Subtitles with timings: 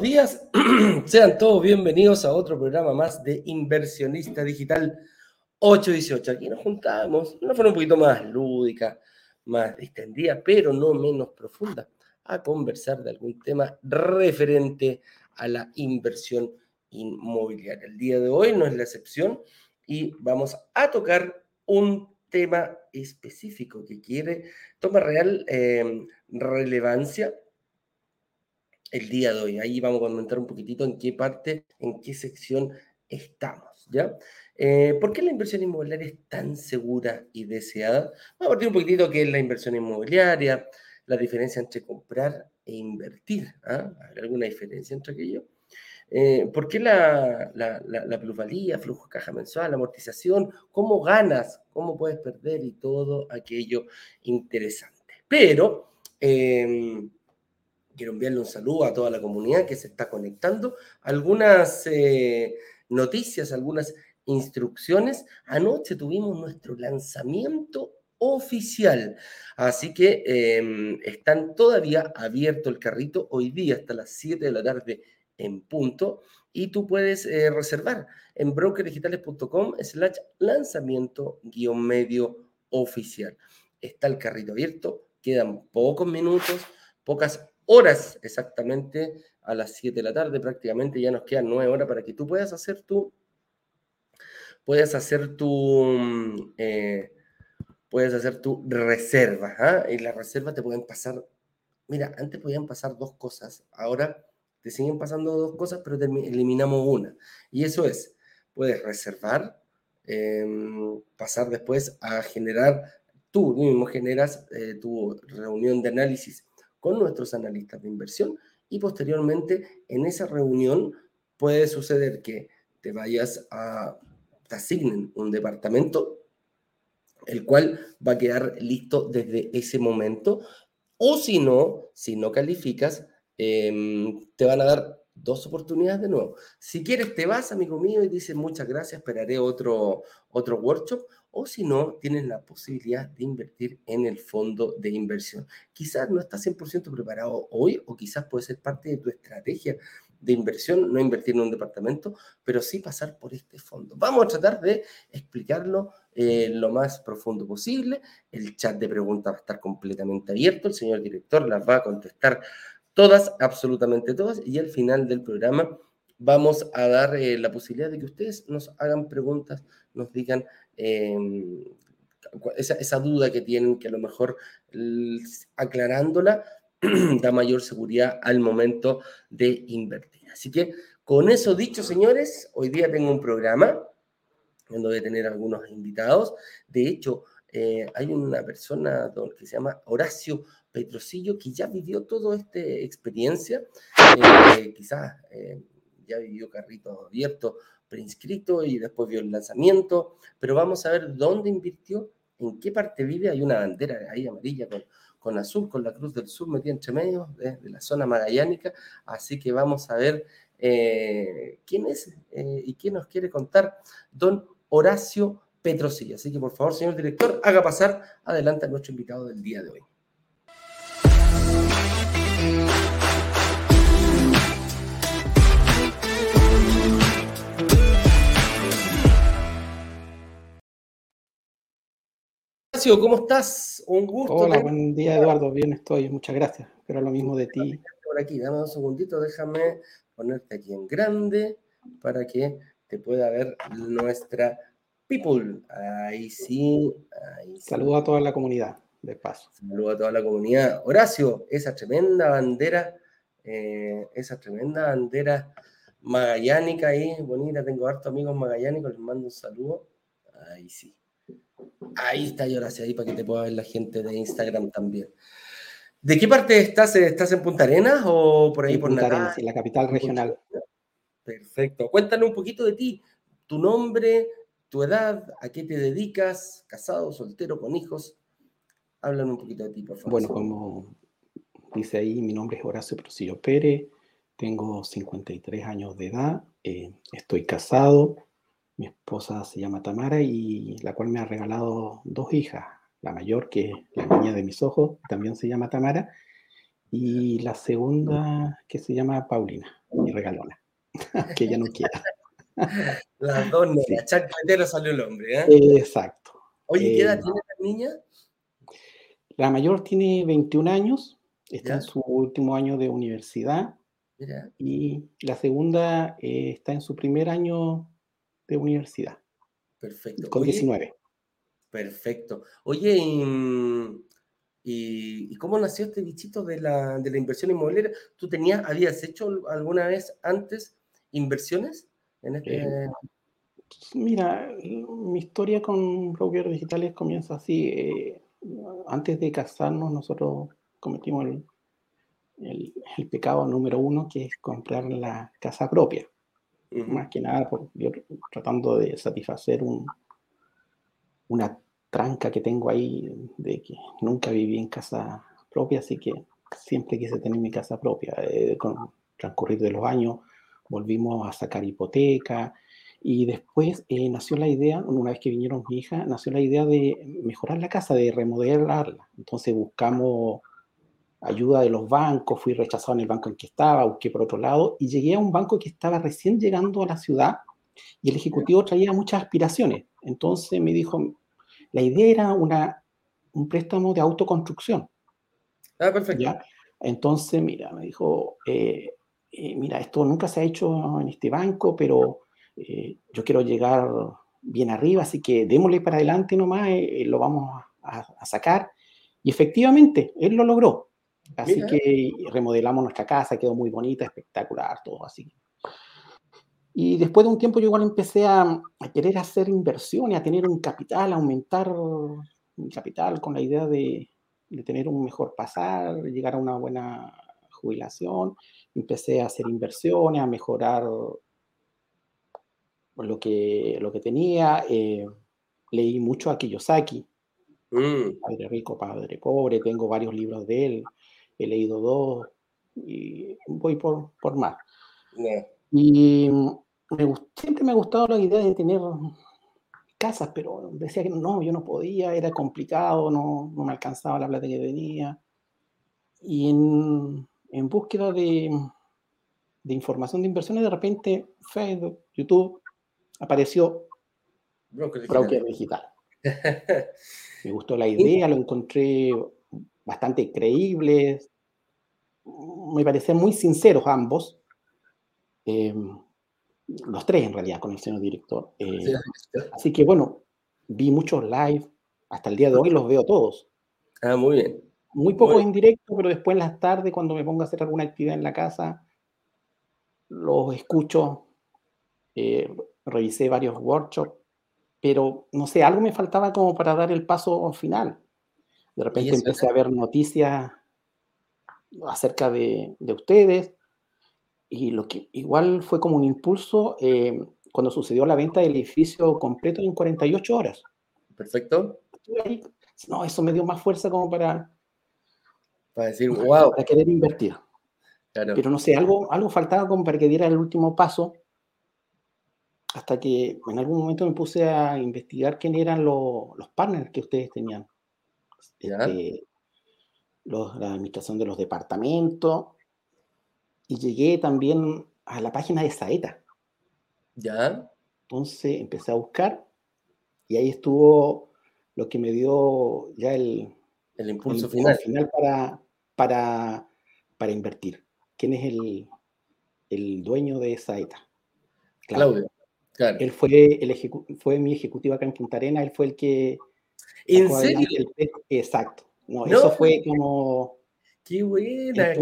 [0.00, 0.48] Días,
[1.04, 4.98] sean todos bienvenidos a otro programa más de Inversionista Digital
[5.58, 6.32] 818.
[6.32, 8.98] Aquí nos juntamos de una forma un poquito más lúdica,
[9.44, 11.86] más distendida, pero no menos profunda,
[12.24, 15.02] a conversar de algún tema referente
[15.34, 16.50] a la inversión
[16.88, 17.86] inmobiliaria.
[17.86, 19.42] El día de hoy no es la excepción
[19.86, 24.44] y vamos a tocar un tema específico que quiere,
[24.78, 27.34] toma real eh, relevancia
[28.90, 29.58] el día de hoy.
[29.58, 32.72] Ahí vamos a comentar un poquitito en qué parte, en qué sección
[33.08, 34.16] estamos, ¿ya?
[34.56, 38.12] Eh, ¿Por qué la inversión inmobiliaria es tan segura y deseada?
[38.38, 40.66] Vamos a partir un poquitito qué es la inversión inmobiliaria,
[41.06, 43.48] la diferencia entre comprar e invertir.
[43.64, 43.92] ¿ah?
[44.00, 45.46] ¿Hay alguna diferencia entre aquello?
[46.10, 50.50] Eh, ¿Por qué la, la, plusvalía, flujo de caja mensual, amortización?
[50.72, 51.60] ¿Cómo ganas?
[51.70, 52.62] ¿Cómo puedes perder?
[52.62, 53.86] Y todo aquello
[54.22, 55.14] interesante.
[55.28, 57.08] Pero eh,
[57.96, 60.76] quiero enviarle un saludo a toda la comunidad que se está conectando.
[61.02, 62.56] Algunas eh,
[62.88, 65.24] noticias, algunas instrucciones.
[65.44, 69.16] Anoche tuvimos nuestro lanzamiento oficial.
[69.56, 74.62] Así que em, están todavía abierto el carrito hoy día hasta las 7 de la
[74.62, 75.02] tarde
[75.38, 76.20] en punto
[76.52, 82.36] y tú puedes eh, reservar en brokerdigitales.com slash lanzamiento guion medio
[82.70, 83.36] oficial.
[83.80, 86.60] Está el carrito abierto, quedan pocos minutos,
[87.04, 91.86] pocas horas exactamente a las 7 de la tarde, prácticamente ya nos quedan 9 horas
[91.86, 93.12] para que tú puedas hacer tu,
[94.64, 97.12] puedas hacer tu, mm, eh,
[97.88, 99.54] puedes hacer tu reserva.
[99.58, 99.84] ¿ah?
[99.88, 101.24] Y las reservas te pueden pasar,
[101.86, 104.26] mira, antes podían pasar dos cosas, ahora
[104.62, 107.14] te siguen pasando dos cosas, pero eliminamos una.
[107.52, 108.16] Y eso es,
[108.52, 109.62] puedes reservar,
[110.06, 112.82] em, pasar después a generar,
[113.30, 116.44] tú mismo generas eh, tu reunión de análisis
[116.80, 120.92] con nuestros analistas de inversión y posteriormente en esa reunión
[121.36, 122.48] puede suceder que
[122.80, 123.98] te vayas a,
[124.48, 126.18] te asignen un departamento,
[127.26, 130.40] el cual va a quedar listo desde ese momento,
[130.96, 133.06] o si no, si no calificas,
[133.38, 136.36] em, te van a dar dos oportunidades de nuevo.
[136.58, 141.46] Si quieres, te vas, amigo mío, y dices muchas gracias, esperaré otro, otro workshop, o
[141.46, 145.46] si no, tienes la posibilidad de invertir en el fondo de inversión.
[145.72, 149.76] Quizás no estás 100% preparado hoy o quizás puede ser parte de tu estrategia
[150.20, 152.14] de inversión, no invertir en un departamento,
[152.44, 153.94] pero sí pasar por este fondo.
[153.96, 158.02] Vamos a tratar de explicarlo eh, lo más profundo posible.
[158.30, 160.68] El chat de preguntas va a estar completamente abierto.
[160.68, 162.40] El señor director las va a contestar
[162.92, 165.78] todas, absolutamente todas, y al final del programa
[166.18, 169.64] vamos a dar eh, la posibilidad de que ustedes nos hagan preguntas,
[169.94, 170.44] nos digan
[170.76, 171.64] em,
[172.56, 174.36] esa, duda que tienen, que a lo mejor
[175.56, 176.44] aclarándola
[177.22, 180.30] da mayor seguridad al momento de invertir.
[180.30, 180.72] Así que
[181.04, 183.82] con eso dicho, señores, hoy día tengo un programa
[184.68, 186.34] donde voy a tener algunos invitados.
[186.68, 192.36] De hecho, eh, hay una persona que se llama Horacio Petrosillo que ya vivió toda
[192.36, 193.60] esta experiencia,
[194.56, 195.60] eh, quizás eh,
[196.06, 197.56] ya vivió carrito abierto,
[197.90, 203.04] preinscrito y después vio el lanzamiento, pero vamos a ver dónde invirtió, en qué parte
[203.04, 204.82] vive, hay una bandera ahí amarilla con,
[205.18, 208.72] con azul, con la Cruz del Sur metida entre medio de, la zona magallánica,
[209.04, 210.24] así que vamos a ver
[210.58, 213.76] eh, quién es eh, y quién nos quiere contar
[214.10, 216.14] don Horacio Petrosillo.
[216.14, 219.70] Así que por favor, señor director, haga pasar adelante a nuestro invitado del día de
[219.70, 219.89] hoy.
[232.88, 233.84] ¿Cómo estás?
[233.86, 234.34] Un gusto.
[234.34, 235.52] Hola, buen día, Eduardo.
[235.52, 236.68] Bien estoy, muchas gracias.
[236.86, 237.78] Pero lo mismo de ti.
[238.02, 239.82] Por aquí, dame un segundito, déjame
[240.14, 241.58] ponerte aquí en grande
[242.00, 244.58] para que te pueda ver nuestra
[245.06, 245.60] people.
[245.68, 246.90] Ahí sí.
[247.36, 249.50] Ahí Saludo a toda la comunidad, de paso.
[249.52, 250.82] Saludo a toda la comunidad.
[250.86, 252.96] Horacio, esa tremenda bandera,
[253.44, 255.52] eh, esa tremenda bandera
[256.00, 257.62] magallánica ahí, bonita.
[257.62, 259.86] Tengo hartos amigos magallánicos, les mando un saludo.
[260.48, 260.96] Ahí sí.
[261.96, 264.70] Ahí está, y ahora sí, ahí para que te pueda ver la gente de Instagram
[264.70, 265.08] también.
[266.02, 266.96] ¿De qué parte estás?
[266.96, 270.38] ¿Estás en Punta Arenas o por ahí por Punta Arenas, en la capital regional.
[271.22, 271.90] Perfecto.
[271.90, 273.02] Cuéntanos un poquito de ti,
[273.46, 274.28] tu nombre,
[274.68, 278.16] tu edad, a qué te dedicas, casado, soltero, con hijos.
[279.02, 280.12] Háblanos un poquito de ti, por favor.
[280.12, 280.96] Bueno, como
[281.74, 283.88] dice ahí, mi nombre es Horacio Prosillo Pérez,
[284.36, 288.16] tengo 53 años de edad, eh, estoy casado,
[288.80, 292.64] mi esposa se llama Tamara y la cual me ha regalado dos hijas.
[293.02, 296.08] La mayor, que es la niña de mis ojos, también se llama Tamara.
[296.90, 300.58] Y la segunda, que se llama Paulina, mi regalona,
[301.36, 302.02] que ella no quiera.
[303.18, 305.44] Las dos nenas, salió el hombre, ¿eh?
[305.76, 306.32] Exacto.
[306.64, 307.90] Oye, ¿qué edad eh, tiene la niña?
[309.36, 313.74] La mayor tiene 21 años, está en su último año de universidad.
[314.56, 317.89] Y la segunda eh, está en su primer año
[318.50, 319.18] de universidad.
[319.78, 320.28] Perfecto.
[320.28, 320.94] Con 19.
[321.70, 322.42] Perfecto.
[322.64, 322.98] Oye,
[324.62, 327.92] y, cómo nació este bichito de la, de la inversión inmobiliaria?
[328.16, 330.76] ¿Tú tenías, habías hecho alguna vez antes
[331.12, 331.88] inversiones
[332.22, 332.56] en este?
[332.56, 332.90] Eh,
[333.94, 337.68] mira, mi historia con brokers digitales comienza así.
[337.68, 338.22] Eh,
[338.88, 340.48] antes de casarnos, nosotros
[340.78, 341.44] cometimos el,
[342.96, 346.06] el, pecado número uno, que es comprar la casa propia.
[346.70, 347.68] Más que nada, por,
[348.30, 349.86] tratando de satisfacer un,
[351.28, 351.58] una
[351.90, 356.12] tranca que tengo ahí de que nunca viví en casa propia, así que
[356.56, 358.14] siempre quise tener mi casa propia.
[358.22, 360.20] Eh, con transcurrir de los años
[360.68, 362.54] volvimos a sacar hipoteca
[363.02, 366.64] y después eh, nació la idea, una vez que vinieron mi hija, nació la idea
[366.64, 369.08] de mejorar la casa, de remodelarla.
[369.18, 370.42] Entonces buscamos
[371.20, 374.38] ayuda de los bancos, fui rechazado en el banco en que estaba, busqué por otro
[374.38, 377.38] lado y llegué a un banco que estaba recién llegando a la ciudad
[378.02, 379.84] y el ejecutivo traía muchas aspiraciones.
[380.02, 381.14] Entonces me dijo,
[381.72, 382.82] la idea era una,
[383.32, 384.88] un préstamo de autoconstrucción.
[385.78, 386.38] Ah, perfecto.
[386.80, 388.94] Entonces, mira, me dijo, eh,
[389.30, 392.20] eh, mira, esto nunca se ha hecho en este banco, pero
[392.56, 393.88] eh, yo quiero llegar
[394.40, 396.68] bien arriba, así que démosle para adelante nomás,
[397.04, 398.70] lo vamos a, sacar.
[399.22, 400.89] Y efectivamente, él lo logró.
[401.36, 405.32] Así que remodelamos nuestra casa, quedó muy bonita, espectacular, todo así.
[406.72, 408.60] Y después de un tiempo yo igual empecé a,
[408.94, 411.72] querer hacer inversiones, a tener un capital, a aumentar
[412.56, 414.08] mi capital con la idea de,
[414.64, 417.12] tener un mejor pasar, llegar a una buena
[417.50, 418.36] jubilación.
[418.74, 420.84] Empecé a hacer inversiones, a mejorar
[422.96, 424.64] lo que, lo que tenía.
[424.68, 425.06] Eh,
[425.72, 427.04] leí mucho a Kiyosaki,
[427.70, 428.20] mm.
[428.20, 429.60] Padre Rico, Padre Pobre.
[429.60, 430.84] Tengo varios libros de él.
[431.40, 432.28] He leído dos
[432.74, 434.56] y voy por, por más.
[435.70, 438.78] Y me, siempre me ha gustado la idea de tener
[439.96, 444.28] casas, pero decía que no, yo no podía, era complicado, no, no me alcanzaba la
[444.28, 445.18] plata que tenía.
[446.20, 448.50] Y en, en búsqueda de,
[449.62, 452.60] de, información de inversiones, de repente Facebook, YouTube,
[453.18, 453.86] apareció
[454.70, 455.82] Broker Digital.
[457.44, 459.10] me gustó la idea, lo encontré
[459.90, 461.20] bastante creíble,
[462.74, 464.38] me parecían muy sinceros ambos.
[465.44, 465.98] Em,
[466.86, 468.54] los tres en realidad con el señor director.
[468.60, 468.94] Eh,
[469.52, 470.22] así que bueno,
[470.68, 471.68] vi muchos live,
[472.08, 473.48] hasta el día de hoy los veo todos.
[474.00, 474.62] Ah, muy bien.
[474.92, 477.84] Muy pocos en directo, pero después en las tardes, cuando me pongo a hacer alguna
[477.84, 478.84] actividad en la casa,
[480.08, 481.26] los escucho.
[482.14, 482.52] Eh,
[482.84, 484.12] revisé varios workshops,
[484.80, 488.00] pero no sé, algo me faltaba como para dar el paso final.
[488.80, 490.50] De repente empecé a ver noticias
[491.86, 493.52] acerca de, de ustedes,
[494.48, 497.20] y lo que igual fue como un impulso eh,
[497.52, 500.62] cuando sucedió la venta del edificio completo en 48 horas.
[501.14, 501.80] Perfecto.
[502.88, 504.50] no, eso me dio más fuerza como para,
[505.74, 506.52] para decir, wow.
[506.52, 507.36] Para querer invertir.
[508.14, 511.12] Pero no sé, algo, algo faltaba como para que diera el último paso.
[512.72, 517.00] Hasta que en algún momento me puse a investigar quién eran los, los partners que
[517.00, 517.68] ustedes tenían.
[518.58, 519.26] Este,
[520.24, 522.46] los, la administración de los departamentos
[523.68, 526.22] y llegué también a la página de Saeta.
[527.14, 527.70] Ya.
[528.02, 529.46] Entonces empecé a buscar
[530.28, 531.30] y ahí estuvo
[531.74, 533.54] lo que me dio ya el,
[533.96, 534.76] el impulso final.
[534.76, 535.60] final para,
[535.94, 536.68] para,
[537.16, 537.84] para invertir.
[538.16, 538.88] ¿Quién es el,
[539.70, 541.08] el dueño de Saeta?
[541.86, 542.30] Claudio.
[542.72, 542.98] Claro.
[542.98, 546.38] Él fue, el fue mi ejecutivo acá en Punta Arena, él fue el que...
[547.16, 547.92] ¿En serio?
[548.28, 548.84] exacto.
[549.06, 550.56] No, eso fue como...
[551.04, 551.94] ¡Qué buena!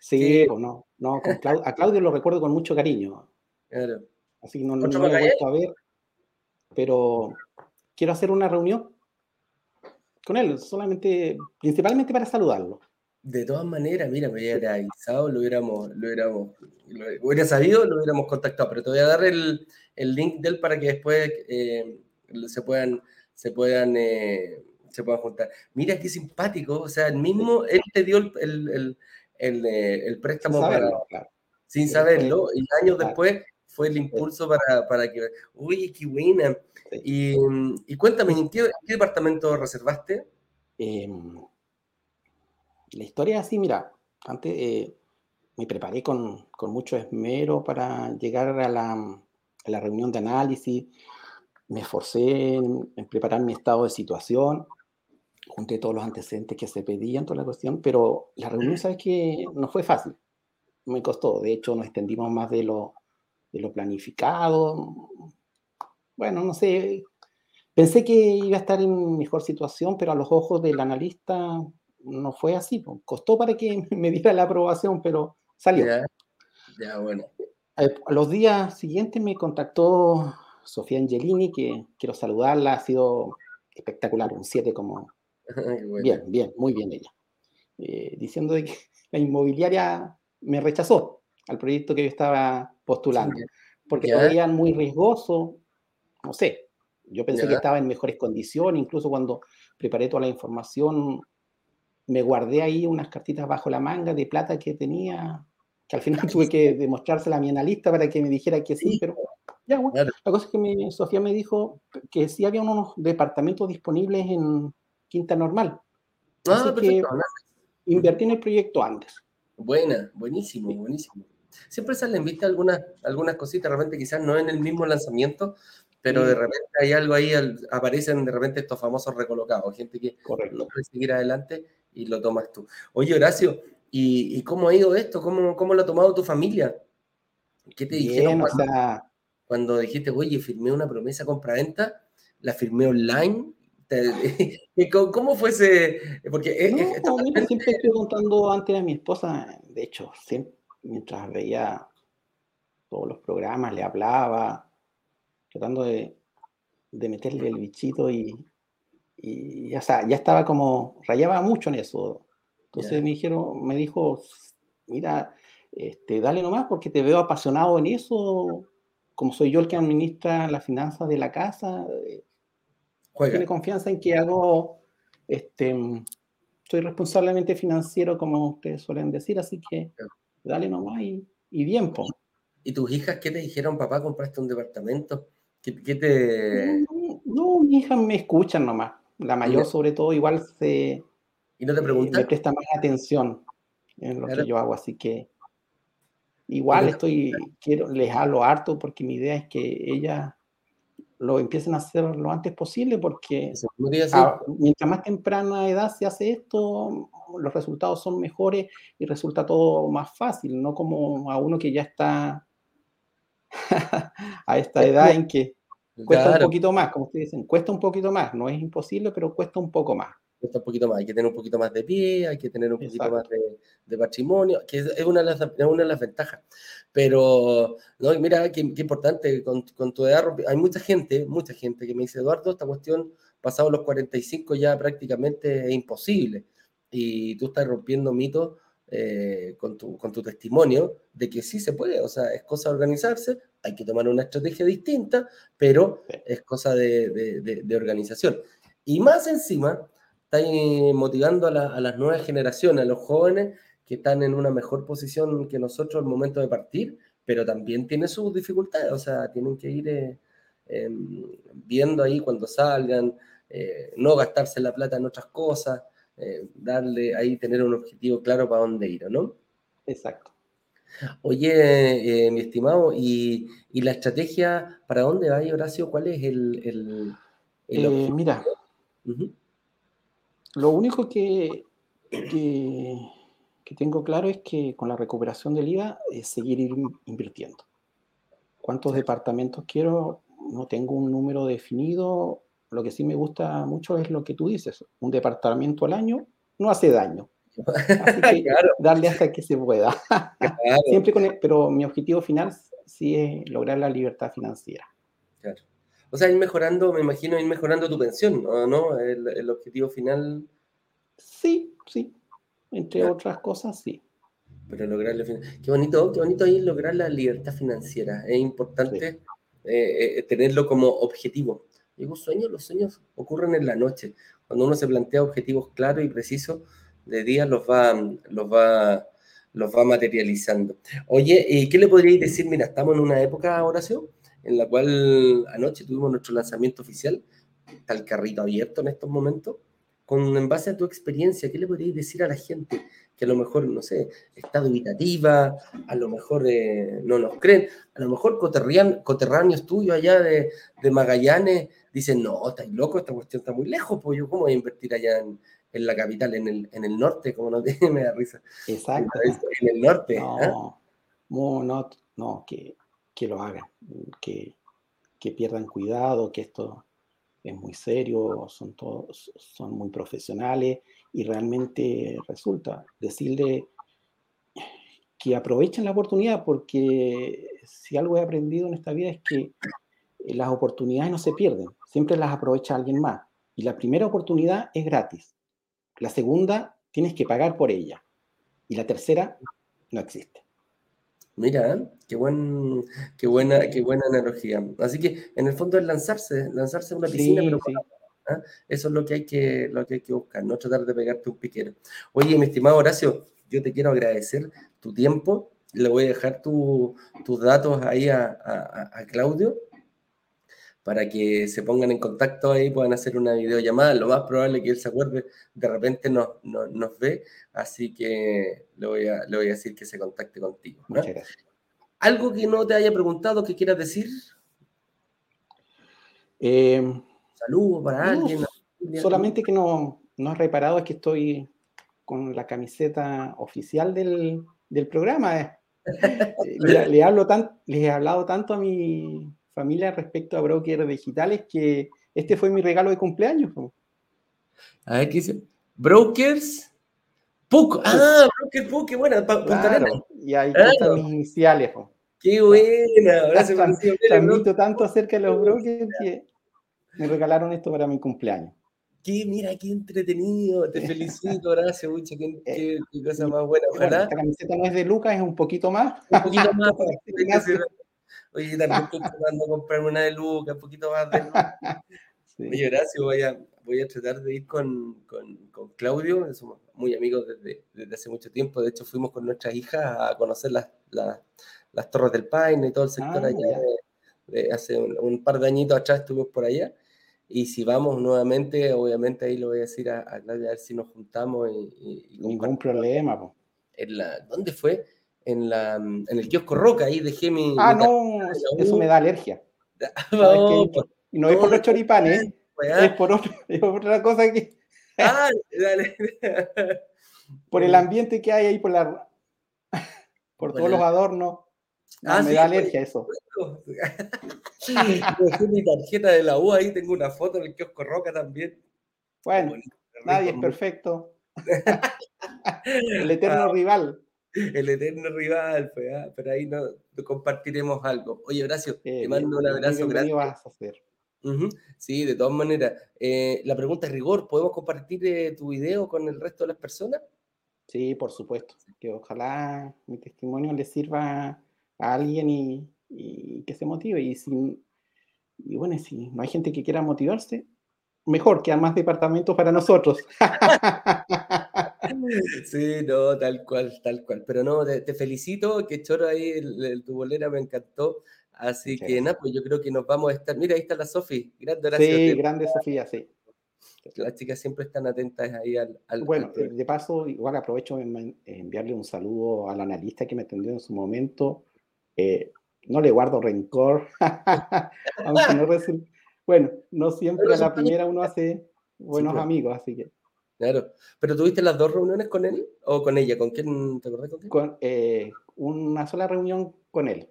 [0.00, 1.20] Sí, pues no, no
[1.64, 3.28] a Claudio lo recuerdo con mucho cariño.
[3.68, 4.00] Claro.
[4.40, 5.74] Así que no, no, lo he vuelto a ver,
[6.74, 7.34] pero
[7.94, 8.94] quiero hacer una reunión
[10.24, 12.80] con él, solamente, principalmente para saludarlo.
[13.22, 16.50] De todas maneras, mira, me hubiera avisado, lo hubiéramos, lo hubiéramos,
[16.86, 20.48] lo hubiera sabido, lo hubiéramos contactado, pero te voy a dar el, el link de
[20.48, 22.00] él para que después eh,
[22.46, 23.02] se puedan,
[23.40, 25.48] se puedan, eh, se puedan juntar.
[25.72, 28.98] Mira qué simpático, o sea, el mismo, él te dio el,
[29.38, 31.30] el, el préstamo sin saberlo, para,
[31.66, 35.22] sin saberlo y años después fue el impulso para, para que,
[35.54, 36.54] uy, qué buena.
[37.02, 37.34] Y,
[37.86, 40.26] y, cuéntame, ¿en qué, departamento reservaste?
[40.76, 41.40] Em,
[42.90, 43.90] la historia es así, mira,
[44.26, 44.94] antes eh,
[45.56, 50.84] me preparé con, con, mucho esmero para llegar a la, a la reunión de análisis,
[51.70, 54.66] me esforcé en, preparar mi estado de situación,
[55.48, 59.44] junté todos los antecedentes que se pedían, toda la cuestión, pero la reunión, ¿sabes que
[59.54, 60.14] No fue fácil,
[60.86, 62.94] me costó, de hecho nos extendimos más de lo,
[63.52, 65.10] de lo planificado,
[66.16, 67.04] bueno, no sé,
[67.72, 71.62] pensé que iba a estar en mejor situación, pero a los ojos del analista
[72.00, 75.86] no fue así, costó para que me diera la aprobación, pero salió.
[76.80, 77.24] Ya, bueno.
[77.76, 80.34] Eh, a los días siguientes me contactó
[80.64, 83.36] Sofía Angelini, que quiero saludarla, ha sido
[83.74, 85.08] espectacular, un 7 como...
[86.02, 87.10] Bien, bien, muy bien ella.
[87.76, 88.74] Eh, diciendo de que
[89.10, 93.34] la inmobiliaria me rechazó al proyecto que yo estaba postulando,
[93.88, 95.56] porque lo veían muy riesgoso,
[96.22, 96.68] no sé,
[97.04, 99.40] yo pensé que estaba en mejores condiciones, incluso cuando
[99.76, 101.20] preparé toda la información,
[102.06, 105.44] me guardé ahí unas cartitas bajo la manga de plata que tenía,
[105.88, 108.98] que al final tuve que demostrársela a mi analista para que me dijera que sí,
[109.00, 109.16] pero
[109.70, 110.10] ya, bueno.
[110.24, 114.74] La cosa es que Sofía me dijo que sí había unos departamentos disponibles en
[115.06, 115.80] Quinta Normal.
[116.48, 117.02] Ah, Así que
[117.86, 119.14] invertí en el proyecto antes.
[119.56, 121.24] Buena, buenísimo, buenísimo.
[121.68, 125.54] Siempre salen, viste, algunas, algunas cositas, de repente quizás no en el mismo lanzamiento,
[126.02, 127.32] pero de repente hay algo ahí,
[127.70, 130.16] aparecen de repente estos famosos recolocados, gente que
[130.52, 132.66] no puede seguir adelante y lo tomas tú.
[132.92, 133.60] Oye, Horacio,
[133.90, 135.20] ¿y, cómo ha ido esto?
[135.22, 136.76] ¿Cómo, ¿Cómo, lo ha tomado tu familia?
[137.76, 138.42] ¿Qué te dijeron
[139.50, 142.06] cuando, dijiste, oye, firmé una promesa compra-venta?
[142.38, 143.52] ¿La firmé online?
[145.12, 146.20] ¿Cómo fue ese...?
[146.30, 146.54] Porque
[147.48, 150.54] siempre estoy contando antes a mi esposa, de hecho, siempre,
[150.84, 151.84] mientras veía
[152.88, 154.70] todos los programas, le hablaba,
[155.50, 156.16] tratando de,
[156.92, 158.32] meterle el bichito y,
[159.16, 162.24] y ya, ya estaba como, rayaba mucho en eso.
[162.66, 164.22] Entonces me dijeron, me dijo,
[164.86, 165.34] mira,
[165.72, 168.69] este, dale nomás porque te veo apasionado en eso,
[169.20, 172.24] como soy yo el que administra las finanzas de la casa, eh,
[173.18, 174.80] tiene confianza en que hago,
[175.28, 175.76] este,
[176.64, 179.92] soy responsablemente financiero, como ustedes suelen decir, así que
[180.42, 182.06] dale nomás y, y bien, po.
[182.64, 185.28] ¿Y tus hijas qué te dijeron, papá, compraste un departamento?
[185.60, 186.86] ¿Qué, te...?
[187.26, 188.92] No, mis hijas me escuchan nomás.
[189.18, 191.04] La mayor, sobre todo, igual se...
[191.58, 192.22] ¿Y no te preguntan?
[192.22, 193.44] me presta más atención
[193.98, 195.28] en lo que yo hago, así que...
[196.52, 200.34] Igual estoy, quiero, les hablo harto porque mi idea es que ellas
[201.18, 203.52] lo empiecen a hacer lo antes posible porque
[204.58, 208.66] mientras más temprana edad se hace esto, los resultados son mejores
[208.98, 212.44] y resulta todo más fácil, no como a uno que ya está
[214.46, 215.54] a esta edad en que
[216.04, 219.36] cuesta un poquito más, como ustedes dicen, cuesta un poquito más, no es imposible, pero
[219.36, 220.16] cuesta un poco más.
[220.40, 222.72] Cuesta un poquito más, hay que tener un poquito más de pie, hay que tener
[222.72, 226.40] un poquito más de, patrimonio, que es, una, de las, una de las ventajas.
[226.92, 231.94] Pero, no, mira, qué, importante, con, con, tu edad, hay mucha gente, mucha gente que
[231.94, 236.46] me dice, Eduardo, esta cuestión, pasado los 45 ya prácticamente es imposible,
[236.90, 238.56] y tú estás rompiendo mitos
[238.92, 242.70] eh, con, tu, con tu testimonio de que sí se puede, o sea, es cosa
[242.70, 248.40] de organizarse, hay que tomar una estrategia distinta, pero es cosa de, de, organización.
[248.84, 249.88] Y más encima,
[250.30, 254.84] está motivando a, a, las nuevas generaciones, a los jóvenes que están en una mejor
[254.84, 259.56] posición que nosotros al momento de partir, pero también tiene sus dificultades, o sea, tienen
[259.56, 260.18] que ir eh,
[260.66, 263.16] em, viendo ahí cuando salgan,
[263.48, 265.82] eh, no gastarse la plata en otras cosas,
[266.16, 269.34] eh, darle ahí, tener un objetivo claro para dónde ir, ¿no?
[269.86, 270.30] Exacto.
[271.22, 275.90] Oye, eh, mi estimado, ¿y, la estrategia para dónde va, Horacio?
[275.90, 277.16] ¿Cuál es el,
[277.68, 278.44] eh, Mira,
[280.54, 281.64] lo único que,
[282.10, 286.58] que, tengo claro es que con la recuperación del IVA es seguir
[287.04, 287.64] invirtiendo.
[288.60, 290.22] ¿Cuántos departamentos quiero?
[290.52, 294.48] No tengo un número definido lo que sí me gusta mucho es lo que tú
[294.48, 296.26] dices, un departamento al año
[296.58, 297.28] no hace daño.
[297.66, 299.94] Así que darle hasta que se pueda.
[300.86, 302.52] Siempre con pero mi objetivo final
[302.86, 304.86] sí es lograr la libertad financiera.
[305.40, 305.62] Claro.
[306.10, 308.98] O sea, ir mejorando, me imagino, ir mejorando tu pensión, ¿no?
[308.98, 310.44] El, objetivo final.
[311.16, 312.12] Sí, sí.
[312.70, 314.02] Entre otras cosas, sí.
[314.68, 315.16] Pero lograr
[315.62, 318.24] Qué bonito, qué bonito es lograr la libertad financiera.
[318.26, 319.20] Es importante
[319.64, 321.66] eh, eh, tenerlo como objetivo.
[321.96, 324.14] Digo, sueños, los sueños ocurren en la noche.
[324.46, 326.62] Cuando uno se plantea objetivos claros y precisos,
[327.04, 327.92] de día los va,
[328.30, 329.06] los va,
[329.52, 330.76] los va materializando.
[331.06, 332.46] Oye, ¿y ¿qué le podríais decir?
[332.46, 334.08] Mira, estamos en una época, Horacio,
[334.42, 337.22] en la cual anoche tuvimos nuestro lanzamiento oficial.
[337.66, 339.56] Está el carrito abierto en estos momentos
[340.10, 342.84] con, en base a tu experiencia, ¿qué le podrías decir a la gente
[343.16, 345.56] que a lo mejor, no sé, está dubitativa,
[345.86, 350.50] a lo mejor eh, no nos creen, a lo mejor coterráneos tuyos allá de,
[350.82, 354.52] de, Magallanes dicen, no, estáis loco, esta cuestión está muy lejos, pues yo cómo voy
[354.52, 355.38] a invertir allá en,
[355.72, 358.42] en la capital, en el, en el norte, como no tiene, me da risa.
[358.66, 359.20] Exacto.
[359.60, 360.18] En el norte.
[360.18, 360.76] No, ¿ah?
[361.28, 362.76] no, no, que,
[363.20, 363.64] que lo hagan,
[364.18, 364.56] que,
[365.18, 366.86] que pierdan cuidado, que esto
[367.44, 370.78] es muy serio, son todos, son muy profesionales
[371.12, 373.66] y realmente resulta decirle
[375.18, 379.52] que aprovechen la oportunidad porque si algo he aprendido en esta vida es que
[380.20, 383.20] las oportunidades no se pierden, siempre las aprovecha alguien más.
[383.54, 385.36] Y la primera oportunidad es gratis.
[385.98, 388.02] La segunda tienes que pagar por ella.
[388.66, 389.38] Y la tercera
[389.90, 390.42] no existe.
[391.40, 392.84] Mira, qué, buen,
[393.16, 394.62] qué, buena, qué buena analogía.
[394.78, 397.58] Así que en el fondo es lanzarse, lanzarse a una piscina, pero
[398.28, 398.42] ¿ah?
[398.68, 401.30] eso es lo que, hay que, lo que hay que buscar, no tratar de pegarte
[401.30, 401.72] un piquero.
[402.12, 405.50] Oye, mi estimado Horacio, yo te quiero agradecer tu tiempo.
[405.72, 408.38] Le voy a dejar tus datos ahí a,
[408.92, 409.56] a Claudio
[410.82, 413.94] para que se pongan en contacto ahí, puedan hacer una videollamada.
[413.94, 418.66] Lo más probable es que él se acuerde, de repente nos, nos, ve, así que
[418.76, 420.84] le voy, a, le voy a decir que se contacte contigo.
[421.98, 424.06] ¿Algo que no te haya preguntado que quieras decir?
[426.38, 426.82] Eh,
[427.34, 428.44] Saludos para alguien.
[429.00, 431.50] Solamente que no, no has reparado es que estoy
[432.04, 435.40] con la camiseta oficial del, del programa.
[435.40, 435.58] Eh.
[436.58, 441.90] le, hablo tan, les he hablado tanto a mi familia respecto a brokers digitales que
[442.14, 443.52] este fue mi regalo de cumpleaños.
[444.84, 445.42] A ver, ¿qué dice?
[445.76, 446.70] Brokers.
[447.48, 447.80] Puc.
[447.84, 449.26] Ah, Broker Puc, qué buena.
[449.26, 451.72] Claro, y ahí están mis iniciales.
[452.20, 453.22] Qué buena.
[453.26, 453.54] Ahora se
[454.08, 456.26] Transmito tanto acerca de los brokers que
[456.98, 458.52] me regalaron esto para mi cumpleaños.
[459.02, 460.70] Qué, mira, qué entretenido.
[460.70, 462.14] Te felicito, gracias, mucho.
[462.18, 463.66] Qué, qué, cosa más buena.
[463.74, 464.02] Ojalá.
[464.04, 466.02] esta camiseta no es de Lucas, es un poquito más.
[466.10, 466.72] Un poquito más.
[468.32, 471.54] Oye, también estoy tratando de comprarme una de Lucas, un poquito más de Lucas.
[472.38, 476.94] Oye, gracias, voy a, voy a tratar de ir con, con, con Claudio, somos muy
[476.94, 480.68] amigos desde, desde, hace mucho tiempo, de hecho fuimos con nuestras hijas a conocer las,
[480.90, 481.18] las,
[481.72, 483.60] las Torres del Paine y todo el sector ah, allá,
[484.26, 486.72] de, hace un, par de añitos atrás estuvimos por allá,
[487.28, 490.58] y si vamos nuevamente, obviamente ahí lo voy a decir a, a Claudia, a ver
[490.58, 492.08] si nos juntamos y...
[492.10, 493.32] y Ningún problema.
[493.74, 494.84] En la, ¿Dónde fue?
[495.30, 497.56] En, la, en el kiosco Roca, ahí dejé mi...
[497.58, 498.20] Ah, no,
[498.58, 499.42] eso me da alergia.
[500.12, 500.64] no,
[501.10, 503.12] y no es por los choripanes, es por,
[503.62, 504.58] otra cosa que...
[504.98, 505.96] Ah, dale.
[507.50, 509.08] por el ambiente que hay ahí, por la...
[510.36, 511.40] por todos los adornos.
[512.04, 513.06] ah, me da alergia eso.
[514.66, 518.62] Dejé mi tarjeta de la U ahí, tengo una foto en el kiosco Roca también.
[519.24, 519.54] Bueno,
[520.04, 521.14] nadie es perfecto.
[522.64, 524.00] el eterno rival
[524.34, 526.12] el eterno rival, pues, ¿ah?
[526.14, 526.62] pero ahí no,
[527.04, 528.22] compartiremos algo.
[528.26, 530.12] Oye, Horacio, te mando un abrazo grande.
[530.12, 530.82] vas a hacer?
[531.76, 532.74] Sí, de todas maneras.
[532.98, 536.56] Eh, la pregunta es rigor, ¿podemos compartir eh, tu video con el resto de las
[536.56, 537.00] personas?
[537.66, 538.54] Sí, por supuesto.
[538.78, 541.42] Que ojalá mi testimonio le sirva
[541.78, 542.28] a alguien
[542.88, 544.00] y, que se motive.
[544.00, 544.62] Y, si,
[545.38, 547.46] y bueno, si no hay gente que quiera motivarse,
[548.06, 549.98] mejor, que más departamentos para nosotros.
[552.44, 554.24] Sí, no, tal cual, tal cual.
[554.26, 558.02] Pero no, te, felicito, que choro ahí, el, tu bolera me encantó.
[558.32, 560.36] Así que nada, pues yo creo que nos vamos a estar.
[560.36, 561.96] Mira, ahí está la Sofi, grande gracias.
[561.96, 563.06] Sí, grande Sofía, sí.
[563.96, 565.78] Las chicas siempre están atentas ahí al.
[566.04, 570.60] bueno, de paso, igual aprovecho en, enviarle un saludo al analista que me atendió en
[570.60, 571.44] su momento.
[571.96, 572.32] Eh,
[572.66, 573.88] no le guardo rencor,
[575.04, 575.46] aunque no.
[576.26, 578.46] Bueno, no siempre a la primera uno hace
[578.78, 579.90] buenos amigos, así que.
[580.40, 580.72] Claro.
[580.98, 583.18] ¿Pero tuviste las dos reuniones con él o con ella?
[583.18, 583.78] ¿Con quién?
[583.78, 584.30] ¿Te acordás con quién?
[584.30, 587.10] Con, eh, una sola reunión con él.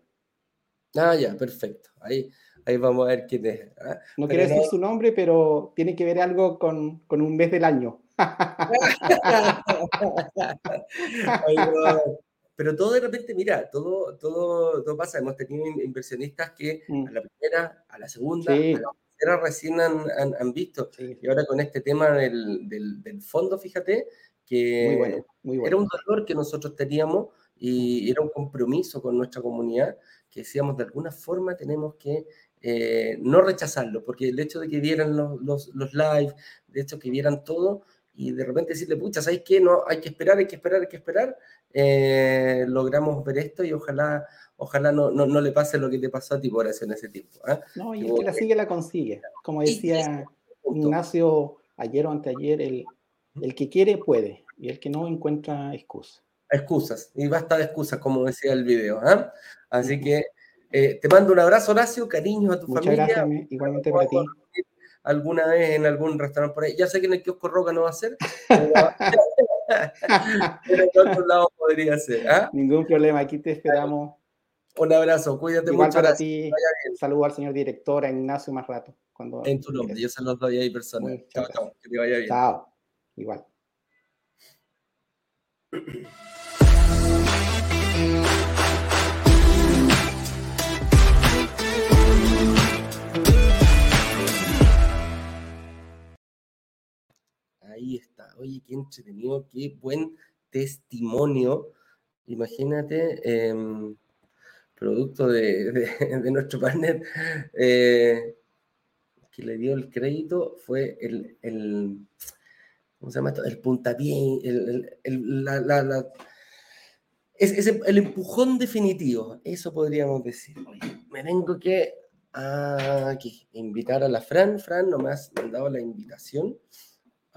[0.96, 1.92] Ah, ya, perfecto.
[2.02, 2.32] Ahí,
[2.66, 3.70] ahí vamos a ver quién es.
[3.86, 4.00] ¿ah?
[4.18, 7.66] No quiero decir su nombre, pero tiene que ver algo con, con un mes del
[7.66, 8.02] año.
[12.56, 15.20] pero todo de repente, mira, todo, todo, todo pasa.
[15.20, 17.08] Hemos tenido inversionistas que mm.
[17.10, 18.82] a la primera, a la segunda, a la
[19.20, 20.90] recién han, visto.
[21.22, 24.08] Y ahora con este tema del, del, fondo, fíjate,
[24.46, 27.28] que era un dolor que nosotros teníamos
[27.58, 29.98] y era un compromiso con nuestra comunidad
[30.30, 32.26] que decíamos de alguna forma tenemos que
[32.62, 36.34] eh, no rechazarlo, porque el hecho de que vieran los, los, los live,
[36.68, 39.62] de hecho que vieran todo y de repente decirle, pucha, ¿sabes qué?
[39.62, 41.38] No, hay que esperar, hay que esperar, hay que esperar,
[41.74, 44.26] eh, logramos ver esto y ojalá
[44.60, 46.92] ojalá no, no, no, le pase lo que te pasó a ti por eso en
[46.92, 47.40] ese tiempo.
[47.48, 47.60] ¿eh?
[47.76, 49.22] No, y el que la sigue la consigue.
[49.44, 50.26] Como decía
[50.66, 52.86] Ignacio ayer o anteayer, el,
[53.42, 56.22] el que quiere puede y el que no encuentra excusa.
[56.52, 59.00] Excusas, y basta de excusas, como decía el video.
[59.02, 59.32] ¿ah?
[59.70, 60.26] Así que
[60.72, 63.06] eh, te mando un abrazo, Horacio, cariño a tu Muchas familia.
[63.08, 64.18] gracias, igualmente para ti.
[65.04, 66.76] Alguna vez en algún restaurante por ahí.
[66.78, 68.74] Ya sé que en el kiosco Roca no va a ser, pero,
[70.68, 72.30] pero en otro lado podría ser.
[72.30, 72.50] ¿ah?
[72.54, 74.16] Ningún problema, aquí te esperamos.
[74.78, 76.02] Un abrazo, cuídate Igual mucho.
[76.02, 76.52] para ti,
[76.98, 78.96] saludo al señor director, a Ignacio más rato.
[79.14, 81.26] Cuando En tu nombre, yo se los doy ahí personal.
[81.30, 82.30] Chao, chao, que te vaya bien.
[82.30, 82.74] Chao.
[83.16, 83.46] Igual.
[97.80, 98.28] Ahí está.
[98.38, 100.18] Oye, qué entretenido, qué buen
[100.50, 101.72] testimonio.
[102.28, 103.96] Imagínate, em,
[104.76, 107.02] producto de, de- nuestro partner
[107.54, 108.36] eh,
[109.32, 111.38] que le dio el crédito fue el,
[113.00, 113.46] ¿cómo se llama esto?
[113.46, 116.08] El puntapié, el, el- la- la-
[117.36, 120.58] es, el empujón definitivo, eso podríamos decir.
[121.10, 121.94] Me tengo que
[123.54, 124.60] invitar a la Fran.
[124.60, 126.58] Fran no me has mandado la invitación.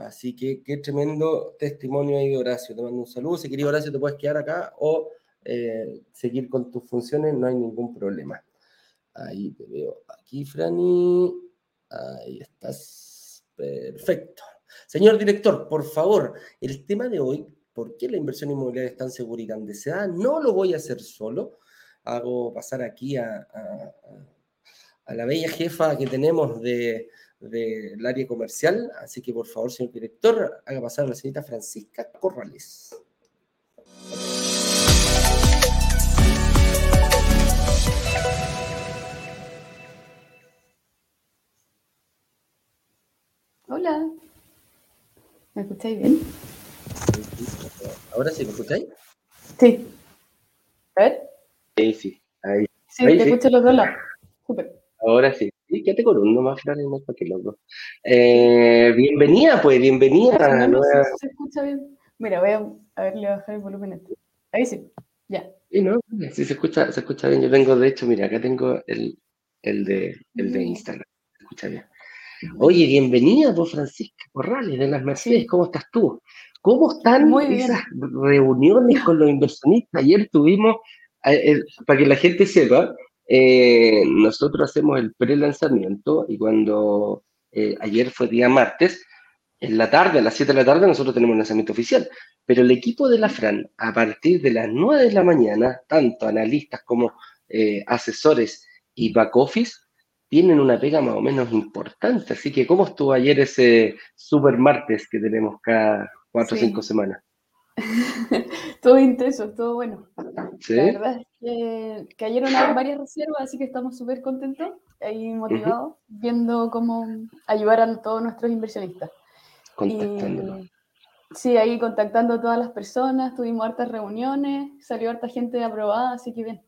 [0.07, 2.75] Así que qué tremendo testimonio ahí de Horacio.
[2.75, 3.37] Te mando un saludo.
[3.39, 5.11] Si querías, Horacio, te puedes quedar acá o
[5.45, 8.43] eh, seguir con tus funciones, no hay ningún problema.
[9.15, 10.03] Ahí te veo.
[10.09, 11.33] Aquí, Franny.
[11.91, 13.45] Ahí estás.
[13.55, 14.43] Perfecto.
[14.87, 19.11] Señor director, por favor, el tema de hoy, ¿por qué la inversión inmobiliaria es tan
[19.11, 20.07] segura y tan deseada?
[20.07, 21.59] No lo voy a hacer solo.
[22.05, 23.47] Hago pasar aquí a
[25.07, 27.11] la bella jefa que tenemos de,
[27.49, 28.91] del área comercial.
[29.01, 32.95] Así que, por favor, señor director, haga pasar a la señorita Francisca Corrales.
[43.69, 44.11] Hola.
[45.55, 46.21] ¿Me escucháis bien?
[48.15, 48.87] Ahora sí, ¿me escucháis?
[49.59, 49.89] Sí.
[50.97, 51.23] A ver.
[51.77, 52.23] Sí, sí.
[52.43, 52.67] Ahí.
[52.89, 53.31] Sí, Ahí te sí.
[53.31, 53.97] escucho los dos lados.
[54.47, 54.83] Súper.
[55.01, 55.51] Ahora sí.
[55.73, 57.59] Sí, quédate con uno más, y no para que loco.
[58.05, 60.37] Eh, bienvenida, pues, bienvenida.
[60.37, 61.97] No, no, nueva- si se escucha bien.
[62.19, 62.57] Mira, voy a,
[62.97, 63.95] a ver, le voy a bajar el volumen.
[63.95, 64.13] este.
[64.53, 64.87] Ahí sí.
[65.29, 65.51] Ya.
[65.71, 65.99] Sí, ¿no?
[66.31, 67.41] Sí, se escucha, se escucha bien.
[67.41, 69.19] Yo tengo, de hecho, mira, acá tengo el,
[69.63, 70.63] el, de, el de.
[70.63, 71.07] Instagram.
[71.39, 71.85] Se escucha bien.
[72.59, 75.47] Oye, bienvenida, pues, Francisca Corrales, de las Mercedes.
[75.47, 76.21] ¿Cómo estás tú?
[76.61, 77.61] ¿Cómo están Muy bien.
[77.63, 77.81] esas
[78.23, 80.03] reuniones con los inversionistas?
[80.03, 80.77] Ayer tuvimos,
[81.25, 82.95] eh, eh, para que la gente sepa,
[83.35, 89.07] eh, nosotros hacemos el pre-lanzamiento y cuando eh, ayer fue día martes,
[89.59, 92.07] en la tarde, a las 7 de la tarde, nosotros tenemos el lanzamiento oficial.
[92.45, 96.27] Pero el equipo de la Fran, a partir de las 9 de la mañana, tanto
[96.27, 97.13] analistas como
[97.49, 99.73] eh, asesores y back office,
[100.29, 102.35] tienen una pega más o menos importante.
[102.35, 106.67] Así que, ¿cómo estuvo ayer ese super martes que tenemos cada cuatro o Sí.
[106.67, 107.23] cinco semanas?
[108.83, 110.09] todo intenso, todo bueno.
[110.61, 110.77] ¿Sí?
[110.77, 114.69] La verdad es que cayeron varias reservas, así que estamos súper contentos
[115.13, 117.09] y motivados viendo cómo
[117.47, 119.11] ayudar a todos nuestros inversionistas.
[121.35, 126.35] Sí, ahí contactando a todas las personas, tuvimos hartas reuniones, salió harta gente aprobada, así
[126.35, 126.63] que bien.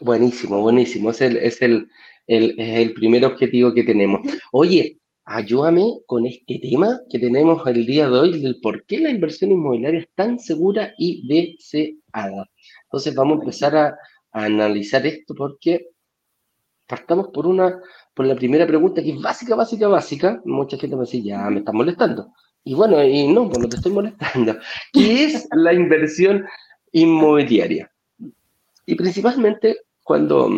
[0.00, 1.10] Buenísimo, buenísimo.
[1.10, 1.88] Es el, es el,
[2.26, 4.20] el- es el primer objetivo que tenemos.
[4.50, 9.10] Oye, ayúdame con este tema que tenemos el día de hoy, del por qué la
[9.10, 12.48] inversión inmobiliaria es tan segura y deseada.
[12.84, 13.86] Entonces vamos a empezar a,
[14.32, 15.88] a analizar esto porque
[16.88, 17.80] partamos por una,
[18.14, 20.42] por la primera pregunta que es básica, básica, básica.
[20.44, 22.32] Mucha gente me dice, ya me estás molestando.
[22.64, 24.56] Y bueno, y no, pues no te estoy molestando.
[24.92, 26.44] ¿Qué es la inversión
[26.92, 27.90] inmobiliaria?
[28.86, 30.50] Y principalmente cuando,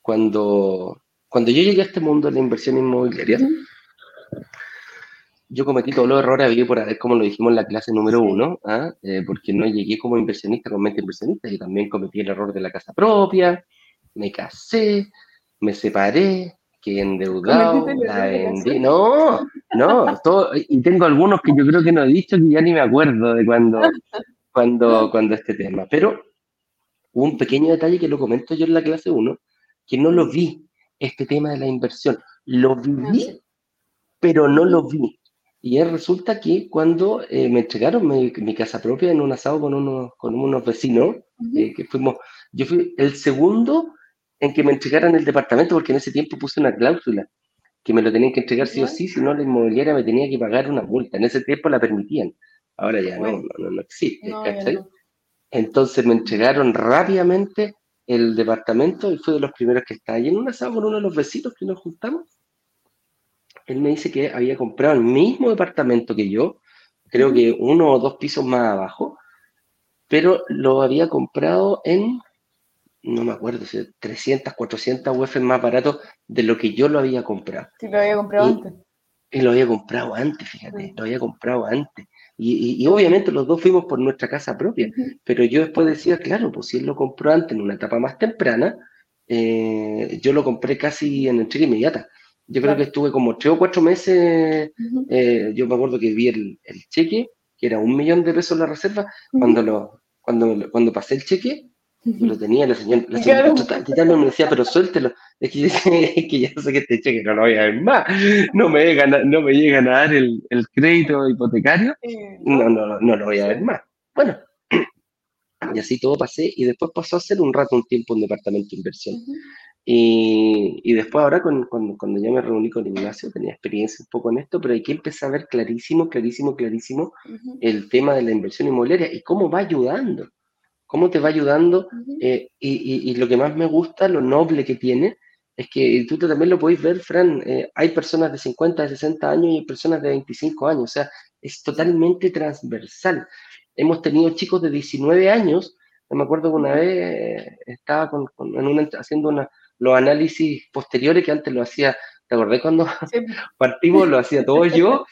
[0.00, 3.38] cuando, cuando yo llegué a este mundo de la inversión inmobiliaria,
[5.48, 8.20] yo cometí todos los errores había por haber, como lo dijimos en la clase número
[8.22, 8.90] uno, ¿ah?
[9.02, 12.60] Eh, porque no llegué como inversionista, con mente inversionista, yo también cometí el error de
[12.60, 13.62] la casa propia,
[14.14, 15.10] me casé,
[15.60, 18.78] me separé, quedé endeudado, ¿Cometiste el la vendí.
[18.80, 22.60] No, no, todo, y tengo algunos que yo creo que no he dicho que ya
[22.62, 23.80] ni me acuerdo de cuando,
[24.52, 25.86] cuando, cuando este tema.
[25.90, 26.22] Pero
[27.12, 29.38] un pequeño detalle que lo comento yo en la clase 1,
[29.86, 30.66] que no lo vi,
[30.98, 32.16] este tema de la inversión.
[32.46, 33.40] Lo Ah, viví, sí.
[34.22, 35.20] Pero no lo vi.
[35.62, 39.60] Y es- resulta que cuando eh, me entregaron mi, mi casa propia en un asado
[39.62, 41.16] con unos, con unos vecinos,
[41.54, 42.16] eh, que fuimos,
[42.52, 43.94] yo fui el segundo
[44.40, 47.26] en que me entregaran el departamento, porque en ese tiempo puse una cláusula
[47.84, 50.28] que me lo tenían que entregar sí o sí, si no la inmobiliaria me tenía
[50.30, 51.18] que pagar una multa.
[51.18, 52.34] En ese tiempo la permitían.
[52.78, 54.30] Ahora ya no, no, no, no existe.
[55.50, 57.74] Entonces me entregaron rápidamente
[58.06, 60.18] el departamento y fue de los primeros que estaba.
[60.18, 62.28] Y en un asado con uno de los vecinos que nos juntamos,
[63.66, 66.60] él me dice que había comprado el mismo departamento que yo,
[67.08, 69.18] creo que uno o dos pisos más abajo,
[70.08, 72.20] pero lo había comprado en,
[73.02, 73.64] no me acuerdo,
[73.98, 77.68] 300, 400 UF más barato de lo que yo lo había comprado.
[77.78, 78.72] Sí, lo había comprado antes.
[79.30, 82.06] Y lo había comprado antes, fíjate, lo había comprado antes.
[82.36, 84.90] Y, obviamente los dos fuimos por nuestra casa propia,
[85.24, 88.18] pero yo después decía, claro, pues si él lo compró antes en una etapa más
[88.18, 88.76] temprana,
[89.26, 92.08] eh, yo lo compré casi en entrega inmediata.
[92.52, 94.70] Yo creo que estuve como tres o cuatro meses,
[95.08, 96.58] eh, yo me acuerdo que vi el,
[96.90, 101.24] cheque, que era un millón de pesos la reserva, cuando, lo, cuando, cuando pasé el
[101.24, 101.72] cheque,
[102.04, 105.12] lo tenía, la señora, la señora me decía, pero suéltelo.
[105.38, 108.04] Es que, es que ya sé que este cheque no lo voy a ver más.
[108.52, 111.94] No me llegan a, no me llegan a dar el, el crédito hipotecario.
[112.44, 113.80] No, no, no lo voy a ver más.
[114.14, 114.36] Bueno,
[115.74, 116.52] y así todo pasé.
[116.56, 119.14] Y después pasó a ser un rato, un tiempo, un departamento de inversión.
[119.84, 124.30] Y, y, después ahora, cuando, cuando, ya me reuní con Ignacio, tenía experiencia un poco
[124.30, 127.12] en esto, pero hay que empezar a ver clarísimo, clarísimo, clarísimo
[127.60, 130.28] el tema de la inversión inmobiliaria y cómo va ayudando
[130.92, 131.88] cómo te va ayudando.
[132.20, 135.16] Eh, y, lo que más me gusta, lo noble que tiene,
[135.56, 139.30] es que tú también lo podéis ver, Fran, eh, hay personas de 50, de 60
[139.30, 143.26] años y hay personas de 25 años, o sea, es totalmente transversal.
[143.74, 145.78] Hemos tenido chicos de 19 años,
[146.10, 148.10] me acuerdo que una vez estaba
[148.98, 149.48] haciendo una,
[149.82, 151.96] los análisis posteriores que antes lo hacía,
[152.28, 152.86] ¿te acordás cuando
[153.58, 154.08] partimos?
[154.08, 155.04] Lo hacía todo yo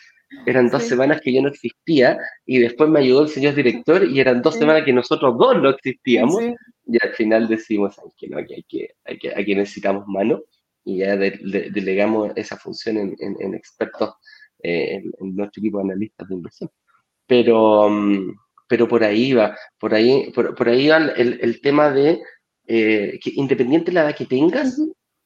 [0.47, 4.21] eran dos semanas que yo no existía y después me ayudó el señor director y
[4.21, 6.41] eran dos semanas que nosotros dos no existíamos.
[6.87, 10.43] Y al final decimos que no, que hay que, hay que, hay que necesitamos mano
[10.85, 14.15] y ya delegamos esa función en, expertos,
[14.63, 16.71] eh, en, nuestro equipo de analistas de inversión.
[17.27, 18.33] Pero, mm,
[18.69, 22.21] pero por ahí va, por ahí, por, ahí va el, tema de
[22.73, 24.81] eh, que independiente de la edad que tengas,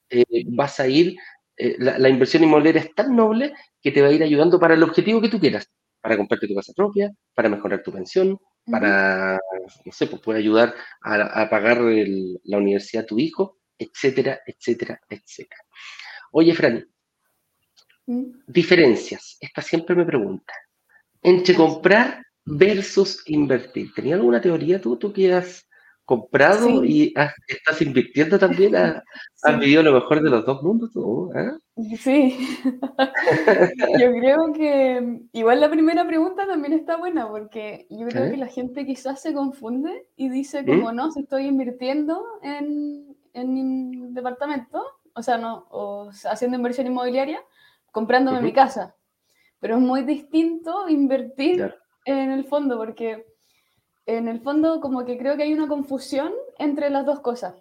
[0.09, 1.15] eh, vas a ir
[1.59, 3.53] eh, la, inversión inmobiliaria es tan noble
[3.83, 6.55] que te va a ir ayudando para el objetivo que tú quieras, para comprarte tu
[6.55, 9.39] casa propia, para mejorar tu pensión, para,
[9.85, 15.61] no sé, pues puede ayudar a, pagar la universidad a tu hijo, etcétera, etcétera, etcétera.
[16.33, 16.89] Oye, Fran,
[18.47, 20.55] diferencias, esta siempre me pregunta,
[21.23, 23.93] entre comprar versus invertir.
[23.93, 25.69] ¿Tenía alguna teoría tú, tú que has
[26.05, 27.15] comprado y
[27.49, 28.75] estás invirtiendo también,
[29.43, 31.53] has vivido lo mejor de los dos mundos tú, ¿eh?
[31.97, 32.39] Sí,
[33.99, 38.47] yo creo que igual la primera pregunta también está buena porque yo creo que la
[38.47, 40.67] gente quizás se confunde y dice ¿Mm?
[40.67, 47.41] como no, si estoy invirtiendo en, en departamento, o sea, no, o haciendo inversión inmobiliaria,
[47.91, 48.95] comprándome mi casa,
[49.59, 53.25] pero es muy distinto invertir en el fondo porque
[54.07, 57.55] en el fondo como que creo que hay una confusión entre las dos cosas.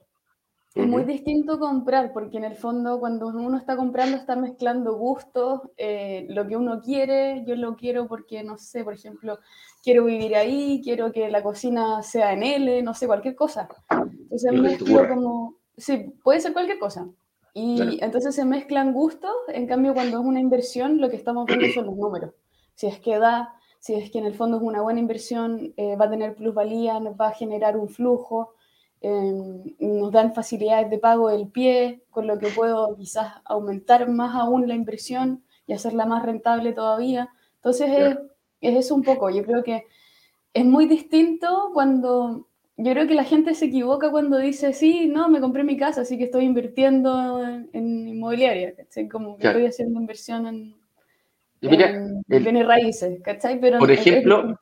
[0.75, 5.62] Es muy distinto comprar, porque en el fondo cuando uno está comprando está mezclando gustos,
[5.77, 9.38] eh, lo que uno quiere, yo lo quiero porque, no sé, por ejemplo,
[9.84, 13.69] quiero vivir ahí, quiero que la cocina sea en L, no sé, cualquier cosa.
[13.91, 17.08] Entonces mezclo como, sí, puede ser cualquier cosa.
[17.53, 21.67] Y entonces se mezclan gustos, en cambio cuando es una inversión lo que estamos viendo
[21.71, 22.34] son los números.
[22.73, 23.53] Si es que da,
[23.84, 27.02] si es que en el fondo es una buena inversión, eh, va a tener plusvalía,
[27.02, 28.54] nos va a generar un flujo,
[29.02, 34.36] em, nos dan facilidades de pago del pie, con lo que puedo quizás aumentar más
[34.36, 37.30] aún la inversión y hacerla más rentable todavía.
[37.56, 38.17] Entonces es,
[38.62, 39.84] es eso un poco, yo creo que
[40.54, 45.28] es muy distinto cuando yo creo que la gente se equivoca cuando dice, sí, no,
[45.28, 48.76] me compré mi casa, así que estoy invirtiendo en, inmobiliaria,
[49.12, 50.83] como que estoy haciendo inversión en,
[51.69, 53.60] Mira, raíces, ¿cachai?
[53.60, 54.60] Pero por ejemplo,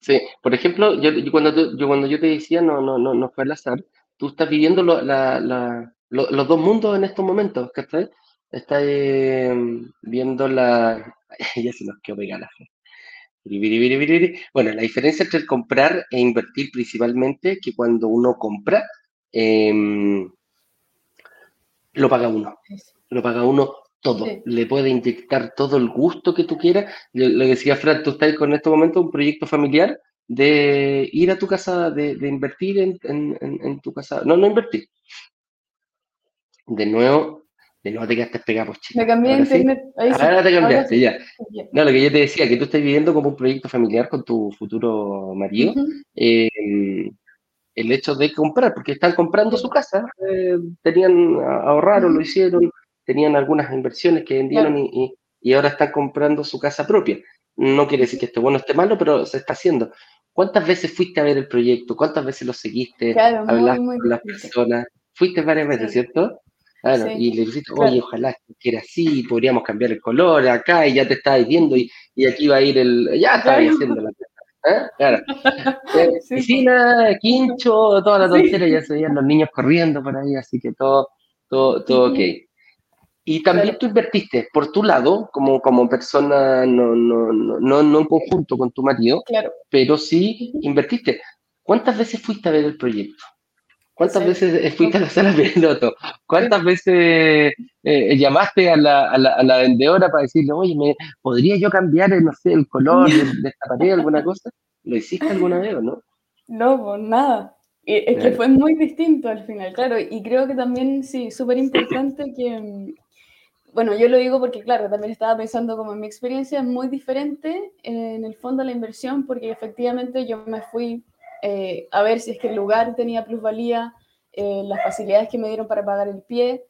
[0.00, 3.44] sí, por ejemplo, yo, cuando yo cuando yo te decía, no, no, no, no fue
[3.44, 3.84] al azar,
[4.16, 8.10] tú estás viviendo los dos mundos en estos momentos, ¿cachai?
[8.50, 9.54] Estás eh,
[10.02, 11.14] viendo la...
[11.56, 12.50] ya se nos quedó pegada la.
[14.52, 18.84] Bueno, la diferencia entre el comprar e invertir principalmente que cuando uno compra,
[19.32, 20.30] em,
[21.94, 22.58] lo paga uno.
[23.08, 24.26] Lo paga uno todo.
[24.44, 26.92] Le puede inyectar todo el gusto que tú quieras.
[27.12, 31.46] Le, decía Fran, tú estás con este momento un proyecto familiar de ir a tu
[31.46, 34.22] casa, de, invertir en, tu casa.
[34.24, 34.86] No, no invertir.
[36.66, 37.46] De nuevo,
[37.82, 39.80] de nuevo te quedaste pegado, pues, Me cambié de internet.
[39.96, 41.18] Ahora, te cambiaste, ya.
[41.72, 44.24] No, lo que yo te decía, que tú estás viviendo como un proyecto familiar con
[44.24, 45.74] tu futuro marido.
[46.14, 46.48] Eh,
[47.74, 52.70] el hecho de comprar, porque están comprando su casa, eh, tenían ahorraron, lo hicieron,
[53.04, 55.16] tenían algunas inversiones que vendieron y,
[55.54, 57.18] ahora están comprando su casa propia.
[57.56, 59.92] No quiere decir que esté bueno o esté malo, pero se está haciendo.
[60.32, 61.96] ¿Cuántas veces fuiste a ver el proyecto?
[61.96, 63.12] ¿Cuántas veces lo seguiste?
[63.12, 64.86] Claro, con las personas?
[65.14, 66.40] Fuiste varias veces, ¿cierto?
[67.18, 71.06] y le dijiste, oye, ojalá que era así, podríamos cambiar el color acá, y ya
[71.06, 73.20] te estaba viendo, y, y aquí va a ir el.
[73.20, 74.10] Ya estaba haciendo la
[74.62, 74.82] ¿Eh?
[74.98, 75.22] Claro.
[76.28, 80.72] Piscina, quincho, toda la tontera, ya se veían los niños corriendo por ahí, así que
[80.72, 81.08] todo,
[81.48, 82.18] todo, todo ok.
[83.32, 88.04] Y también tú invertiste por tu lado, como, como persona, no, no, no, no en
[88.06, 89.52] conjunto con tu marido, claro.
[89.68, 91.20] pero sí invertiste.
[91.62, 93.22] ¿Cuántas veces fuiste a ver el proyecto?
[93.94, 95.94] ¿Cuántas veces fuiste a la sala de piloto?
[96.26, 100.96] ¿Cuántas veces eh, llamaste a la, a, la, a la, vendedora para decirle, oye, ¿me,
[101.22, 104.50] ¿podría yo cambiar, no sé, el color de, esta pared, alguna cosa?
[104.82, 106.02] ¿Lo hiciste alguna vez o no?
[106.48, 107.54] No, pues nada.
[107.84, 110.00] Es que fue muy distinto al final, claro.
[110.00, 112.94] Y creo que también, sí, súper importante que,
[113.72, 116.88] bueno, yo lo digo porque, claro, también estaba pensando como en mi experiencia es muy
[116.88, 121.04] diferente en el fondo de la inversión, porque efectivamente yo me fui
[121.42, 123.94] eh, a ver si es que el lugar tenía plusvalía,
[124.32, 126.64] eh, las facilidades que me dieron para pagar el pie,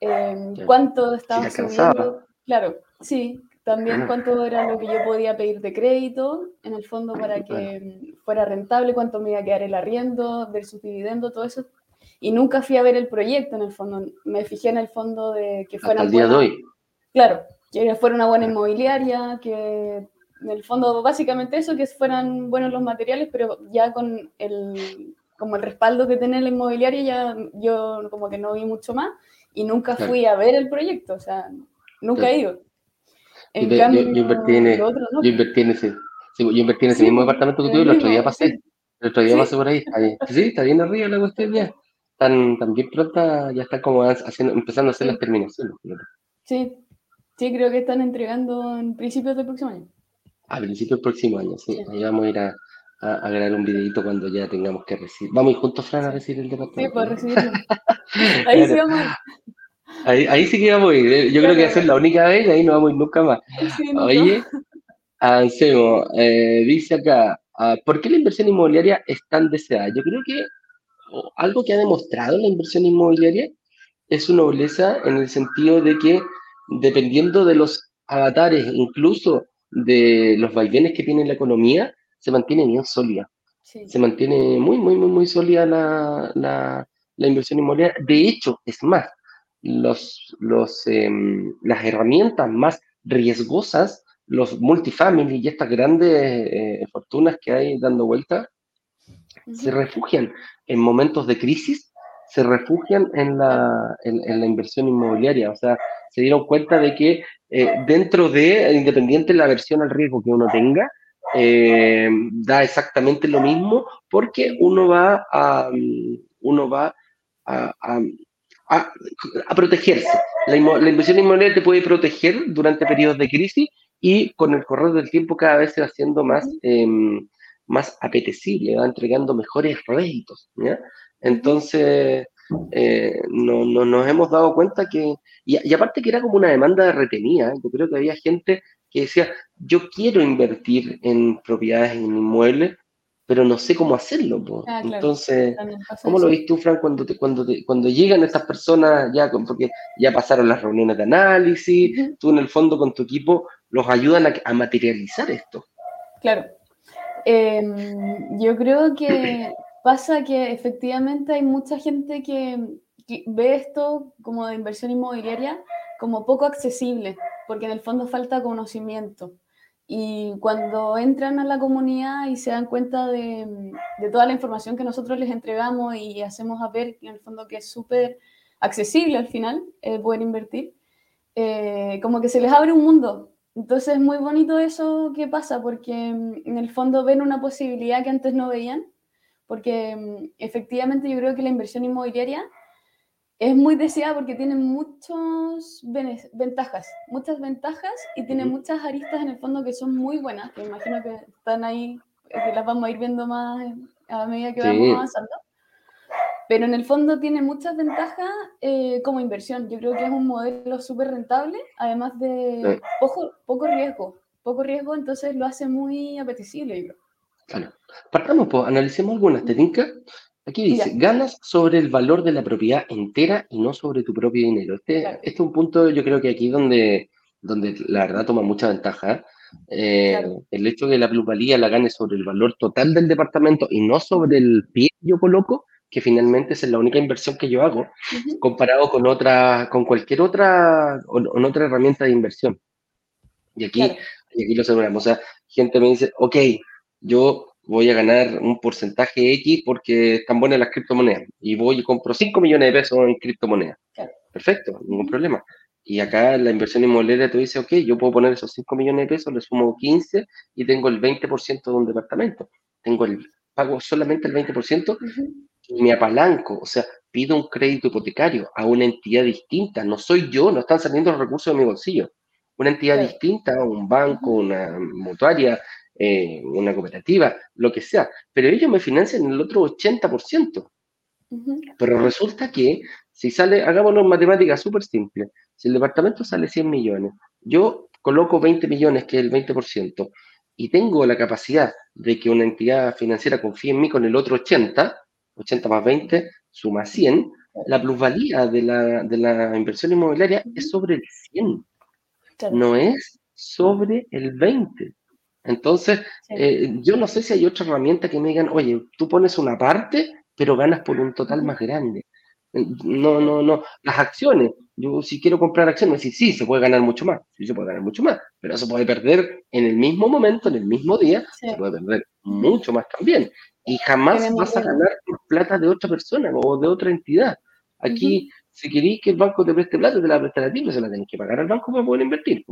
[0.00, 2.22] eh, cuánto estaba subiendo.
[2.44, 7.14] Claro, sí, también cuánto era lo que yo podía pedir de crédito, en el fondo
[7.14, 11.66] para que fuera rentable, cuánto me iba a quedar el arriendo versus dividendo, todo eso.
[12.26, 14.04] Y nunca fui a ver el proyecto, en el fondo.
[14.24, 16.02] Me fijé en el fondo de que fuera...
[16.02, 16.64] el día de hoy.
[17.12, 20.08] Claro, que fuera una buena inmobiliaria, que
[20.42, 25.54] en el fondo, básicamente eso, que fueran buenos los materiales, pero ya con el, como
[25.54, 29.10] el respaldo que tiene la inmobiliaria, ya yo como que no vi mucho más
[29.54, 31.48] y nunca fui a ver el proyecto, o sea,
[32.00, 32.60] nunca he ido.
[33.52, 34.90] En yo, cambio, yo, invertí en, yo,
[35.22, 35.94] invertí en ese,
[36.40, 38.58] yo invertí en ese mismo departamento que tú, el otro día pasé,
[38.98, 39.84] el otro día pasé por ahí,
[40.26, 41.72] sí, está bien arriba la cuestión ya,
[42.18, 45.74] están, tan bien pronta, ya está como haciendo, empezando a hacer las terminaciones.
[46.44, 46.72] Sí,
[47.36, 49.88] sí, creo que están entregando en principios del próximo año.
[50.48, 51.78] A principios del próximo año, sí.
[51.90, 52.54] Ahí vamos a ir a,
[53.02, 55.32] a, grabar un videito cuando ya tengamos que recibir.
[55.34, 56.88] Vamos a ir juntos, Fran, a recibir el departamento.
[56.88, 57.52] Sí, pues recibirlo.
[58.46, 59.00] ahí sí vamos
[60.06, 61.12] ahí, sí que vamos a ir.
[61.12, 61.32] ¿eh?
[61.32, 62.98] Yo creo que va a ser la única vez y ahí no vamos a ir
[62.98, 63.40] nunca más.
[63.96, 64.42] Oye,
[65.20, 66.06] avancemos.
[66.16, 69.88] Eh, dice acá, ah, ¿por qué la inversión inmobiliaria es tan deseada?
[69.88, 70.44] Yo creo que
[71.36, 73.50] algo que ha demostrado la inversión inmobiliaria
[74.08, 76.20] es su nobleza en el sentido de que
[76.80, 82.84] dependiendo de los avatares, incluso de los vaivenes que tiene la economía, se mantiene bien
[82.84, 83.30] sólida.
[83.62, 87.96] Se mantiene muy, muy, muy, muy sólida la, la, la, inversión inmobiliaria.
[88.06, 89.08] De hecho, es más,
[89.62, 97.52] los, los, em, las herramientas más riesgosas, los multifamily y estas grandes eh, fortunas que
[97.52, 98.48] hay dando vuelta,
[99.52, 100.32] se refugian
[100.66, 101.92] en momentos de crisis,
[102.28, 105.50] se refugian en la, en, en la inversión inmobiliaria.
[105.50, 105.78] O sea,
[106.10, 110.30] se dieron cuenta de que eh, dentro de, independiente de la versión al riesgo que
[110.30, 110.90] uno tenga,
[111.34, 115.70] eh, da exactamente lo mismo porque uno va a,
[116.40, 116.94] uno va
[117.44, 117.72] a,
[118.68, 120.08] a, protegerse.
[120.46, 123.68] La, inversión inmobiliaria te puede proteger durante periodos de crisis
[124.00, 126.48] y con el correr del tiempo cada vez se va haciendo más,
[127.66, 130.50] más apetecible, va entregando mejores réditos.
[131.20, 132.26] Entonces,
[132.70, 136.92] eh, no, no, nos hemos dado cuenta que, y, aparte que era como una demanda
[136.92, 142.76] retenida, yo creo que había gente que decía, yo quiero invertir en propiedades, en inmuebles,
[143.26, 144.64] pero no sé cómo hacerlo.
[144.68, 145.56] Ah, Entonces,
[146.02, 150.48] ¿cómo lo ves tú, Frank, cuando, cuando, cuando llegan estas personas, ya porque ya pasaron
[150.48, 155.28] las reuniones de análisis, tú en el fondo con tu equipo los ayudan a, materializar
[155.30, 155.64] esto?
[156.22, 156.44] Claro.
[157.26, 159.52] Em, yo creo que
[159.86, 162.58] Pasa que efectivamente hay mucha gente que,
[163.28, 165.62] ve esto como de inversión inmobiliaria
[166.00, 169.34] como poco accesible, porque en el fondo falta conocimiento.
[169.86, 173.70] Y cuando entran a la comunidad y se dan cuenta de,
[174.10, 177.58] toda la información que nosotros les entregamos y hacemos a ver en el fondo que
[177.58, 178.18] es súper
[178.58, 180.74] accesible al final eh, poder invertir,
[181.36, 183.35] eh, como que se les abre un mundo.
[183.56, 188.04] Entonces es muy bonito eso que pasa porque mm, en el fondo ven una posibilidad
[188.04, 188.84] que antes no veían
[189.46, 192.44] porque mm, efectivamente yo creo que la inversión inmobiliaria
[193.38, 195.82] es muy deseada porque tiene muchas
[196.32, 200.64] ventajas, muchas ventajas y tiene muchas aristas en el fondo que son muy buenas, que
[200.64, 201.98] imagino que están ahí,
[202.30, 203.74] eh, que las vamos a ir viendo más
[204.08, 205.28] a medida que vamos avanzando.
[206.48, 208.30] Pero en el fondo tiene muchas ventajas
[208.60, 209.68] eh, como inversión.
[209.68, 214.20] Yo creo que es un modelo súper rentable, además de poco, poco riesgo.
[214.42, 216.92] Poco riesgo, entonces lo hace muy apetecible, yo.
[217.46, 217.72] Claro.
[218.10, 219.44] Partamos, pues, analicemos algunas.
[219.44, 219.54] ¿Te
[220.48, 224.46] Aquí dice, ganas sobre el valor de la propiedad entera y no sobre tu propio
[224.46, 224.76] dinero.
[224.76, 227.10] Este, este es un punto, yo creo que aquí donde,
[227.42, 229.24] donde la verdad toma mucha ventaja.
[229.68, 233.66] Eh, el hecho de que la plusvalía la gane sobre el valor total del departamento
[233.68, 237.62] y no sobre el pie yo coloco, que finalmente es la única inversión que yo
[237.62, 237.88] hago,
[238.40, 242.60] comparado con otra, con cualquier otra, otra herramienta de inversión.
[243.54, 243.82] Y aquí,
[244.34, 245.06] y aquí lo aseguramos.
[245.06, 246.36] O sea, gente me dice, ok,
[247.00, 251.82] yo voy a ganar un porcentaje X porque están buenas las criptomonedas y voy y
[251.82, 253.78] compro 5 millones de pesos en criptomonedas.
[254.32, 255.42] Perfecto, ningún problema.
[255.82, 259.14] Y acá la inversión inmobiliaria te dice, ok, yo puedo poner esos 5 millones de
[259.14, 260.26] pesos, le sumo 15
[260.56, 262.50] y tengo el 20% de un departamento.
[262.82, 263.24] Tengo el,
[263.56, 264.98] pago solamente el 20%
[265.55, 269.84] y me apalanco, o sea, pido un crédito hipotecario a una entidad distinta.
[269.84, 272.10] No soy yo, no están saliendo los recursos de mi bolsillo.
[272.58, 275.60] Una entidad distinta, un banco, una mutuaria,
[275.94, 278.08] eh, una cooperativa, lo que sea.
[278.32, 280.70] Pero ellos me financian el otro 80%.
[281.78, 286.68] Pero resulta que si sale, hagámoslo en matemáticas súper simple, si el departamento sale 100
[286.68, 290.10] millones, yo coloco 20 millones, que es el 20%,
[290.56, 294.36] y tengo la capacidad de que una entidad financiera confíe en mí con el otro
[294.36, 294.96] 80,
[295.36, 297.32] 80 más 20 suma 100,
[297.66, 301.64] la plusvalía de la, de la inversión inmobiliaria es sobre el 100,
[302.52, 304.94] no es sobre el 20.
[305.44, 309.38] Entonces, eh, yo no sé si hay otra herramienta que me digan, oye, tú pones
[309.38, 312.04] una parte, pero ganas por un total más grande.
[312.52, 313.62] No, no, no.
[313.82, 317.46] Las acciones, yo si quiero comprar acciones, sí, sí, se puede ganar mucho más, sí
[317.46, 320.64] se puede ganar mucho más, pero se puede perder en el mismo momento, en el
[320.66, 323.30] mismo día, se puede perder mucho más también.
[323.66, 327.36] Y jamás vas a ganar por plata de otra persona o de otra entidad.
[327.80, 330.72] Aquí, si queréis que el banco te preste plata, te la prestará a ti, pero
[330.72, 332.44] se la tenés que pagar al banco para poder invertir.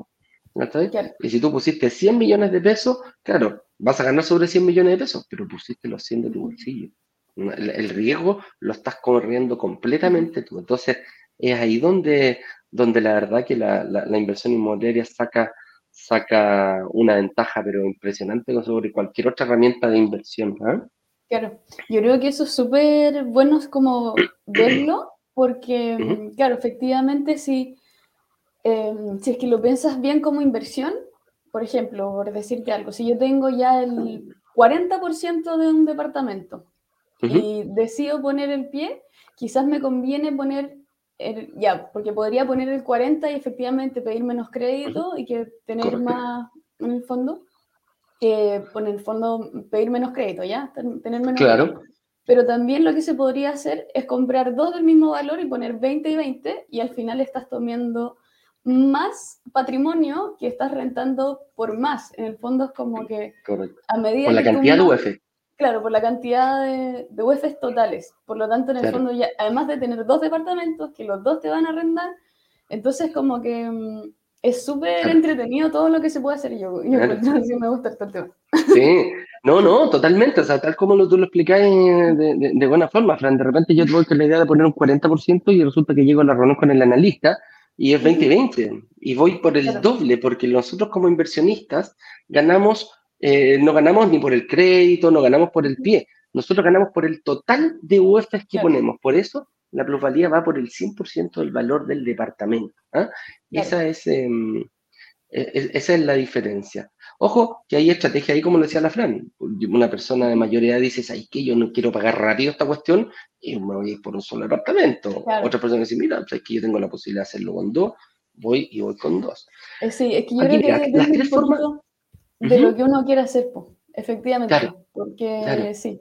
[1.21, 4.93] Y si tú pusiste 100 millones de pesos, claro, vas a ganar sobre 100 millones
[4.93, 6.91] de pesos, pero pusiste los 100 de tu bolsillo.
[7.37, 10.61] El, riesgo lo estás corriendo completamente tú.
[10.61, 10.99] Entonces,
[11.37, 12.41] es ahí donde,
[12.71, 15.53] donde la verdad que la, la, inversión inmobiliaria saca,
[15.91, 20.57] saca una ventaja, pero impresionante sobre cualquier otra herramienta de inversión.
[20.65, 20.87] ¿ah?
[21.39, 21.59] Claro,
[21.89, 24.15] yo creo que eso es súper bueno como
[24.47, 27.77] verlo, porque, claro, efectivamente, si,
[28.63, 30.95] em, si es que lo piensas bien como inversión,
[31.51, 36.67] por ejemplo, por decirte algo, si yo tengo ya el 40% de un departamento
[37.21, 39.03] y decido poner el pie,
[39.35, 40.77] quizás me conviene poner,
[41.19, 45.99] el, ya, porque podría poner el 40 y efectivamente pedir menos crédito y que tener
[45.99, 47.43] más en el fondo,
[48.25, 50.73] que en el fondo pedir menos crédito, ¿ya?
[50.75, 51.83] Tener menos Claro.
[52.25, 55.75] Pero también lo que se podría hacer es comprar dos del mismo valor y poner
[55.75, 58.17] 20 y 20 y al final estás tomando
[58.63, 62.17] más patrimonio que estás rentando por más.
[62.17, 63.35] En el fondo es como que
[63.89, 65.07] a medida Con la cantidad de UF.
[65.57, 68.15] Claro, por la cantidad de, de UEFs totales.
[68.25, 71.41] Por lo tanto, en el fondo, ya, además de tener dos departamentos que los dos
[71.41, 72.11] te van a arrendar,
[72.71, 74.15] entonces como que mm,
[74.45, 76.59] es súper entretenido todo lo que se puede hacer.
[76.59, 76.91] Yo, yo
[77.59, 78.29] me gusta este tema.
[78.75, 79.11] Sí,
[79.43, 80.43] no, no, totalmente.
[80.43, 83.39] O sea, tal como lo, tú lo explicás de, de, buena forma, Fran.
[83.39, 86.21] De repente yo voy con la idea de poner un 40% y resulta que llego
[86.21, 87.39] a la reunión con el analista
[87.79, 88.87] y es 20-20.
[89.01, 91.97] Y voy por el doble, porque nosotros como inversionistas
[92.29, 96.91] ganamos eh, no ganamos ni por el crédito, no ganamos por el pie, nosotros ganamos
[96.93, 98.97] por el total de UEFs que ponemos.
[99.01, 102.75] Por eso la plusvalía va por el 100% del valor del departamento.
[102.93, 103.11] ¿ah?
[103.51, 104.59] Esa es, em,
[105.29, 106.91] e, e, esa es la diferencia.
[107.19, 109.33] Ojo, que hay estrategia ahí, como decía la Fran.
[109.39, 111.45] Una persona de mayor edad dice, ¿sabes qué?
[111.45, 113.11] Yo no quiero pagar rápido esta cuestión
[113.41, 115.25] y me voy a ir por un solo departamento.
[115.43, 117.93] Otra persona dice, mira, ¿sabes que yo tengo la posibilidad de hacerlo con dos?
[118.35, 119.49] Voy y voy con dos.
[119.81, 121.61] Eh, sí, es que yo creo que las tres formas
[122.39, 124.73] de lo que uno quiere hacer, pues, efectivamente.
[124.93, 126.01] porque sí.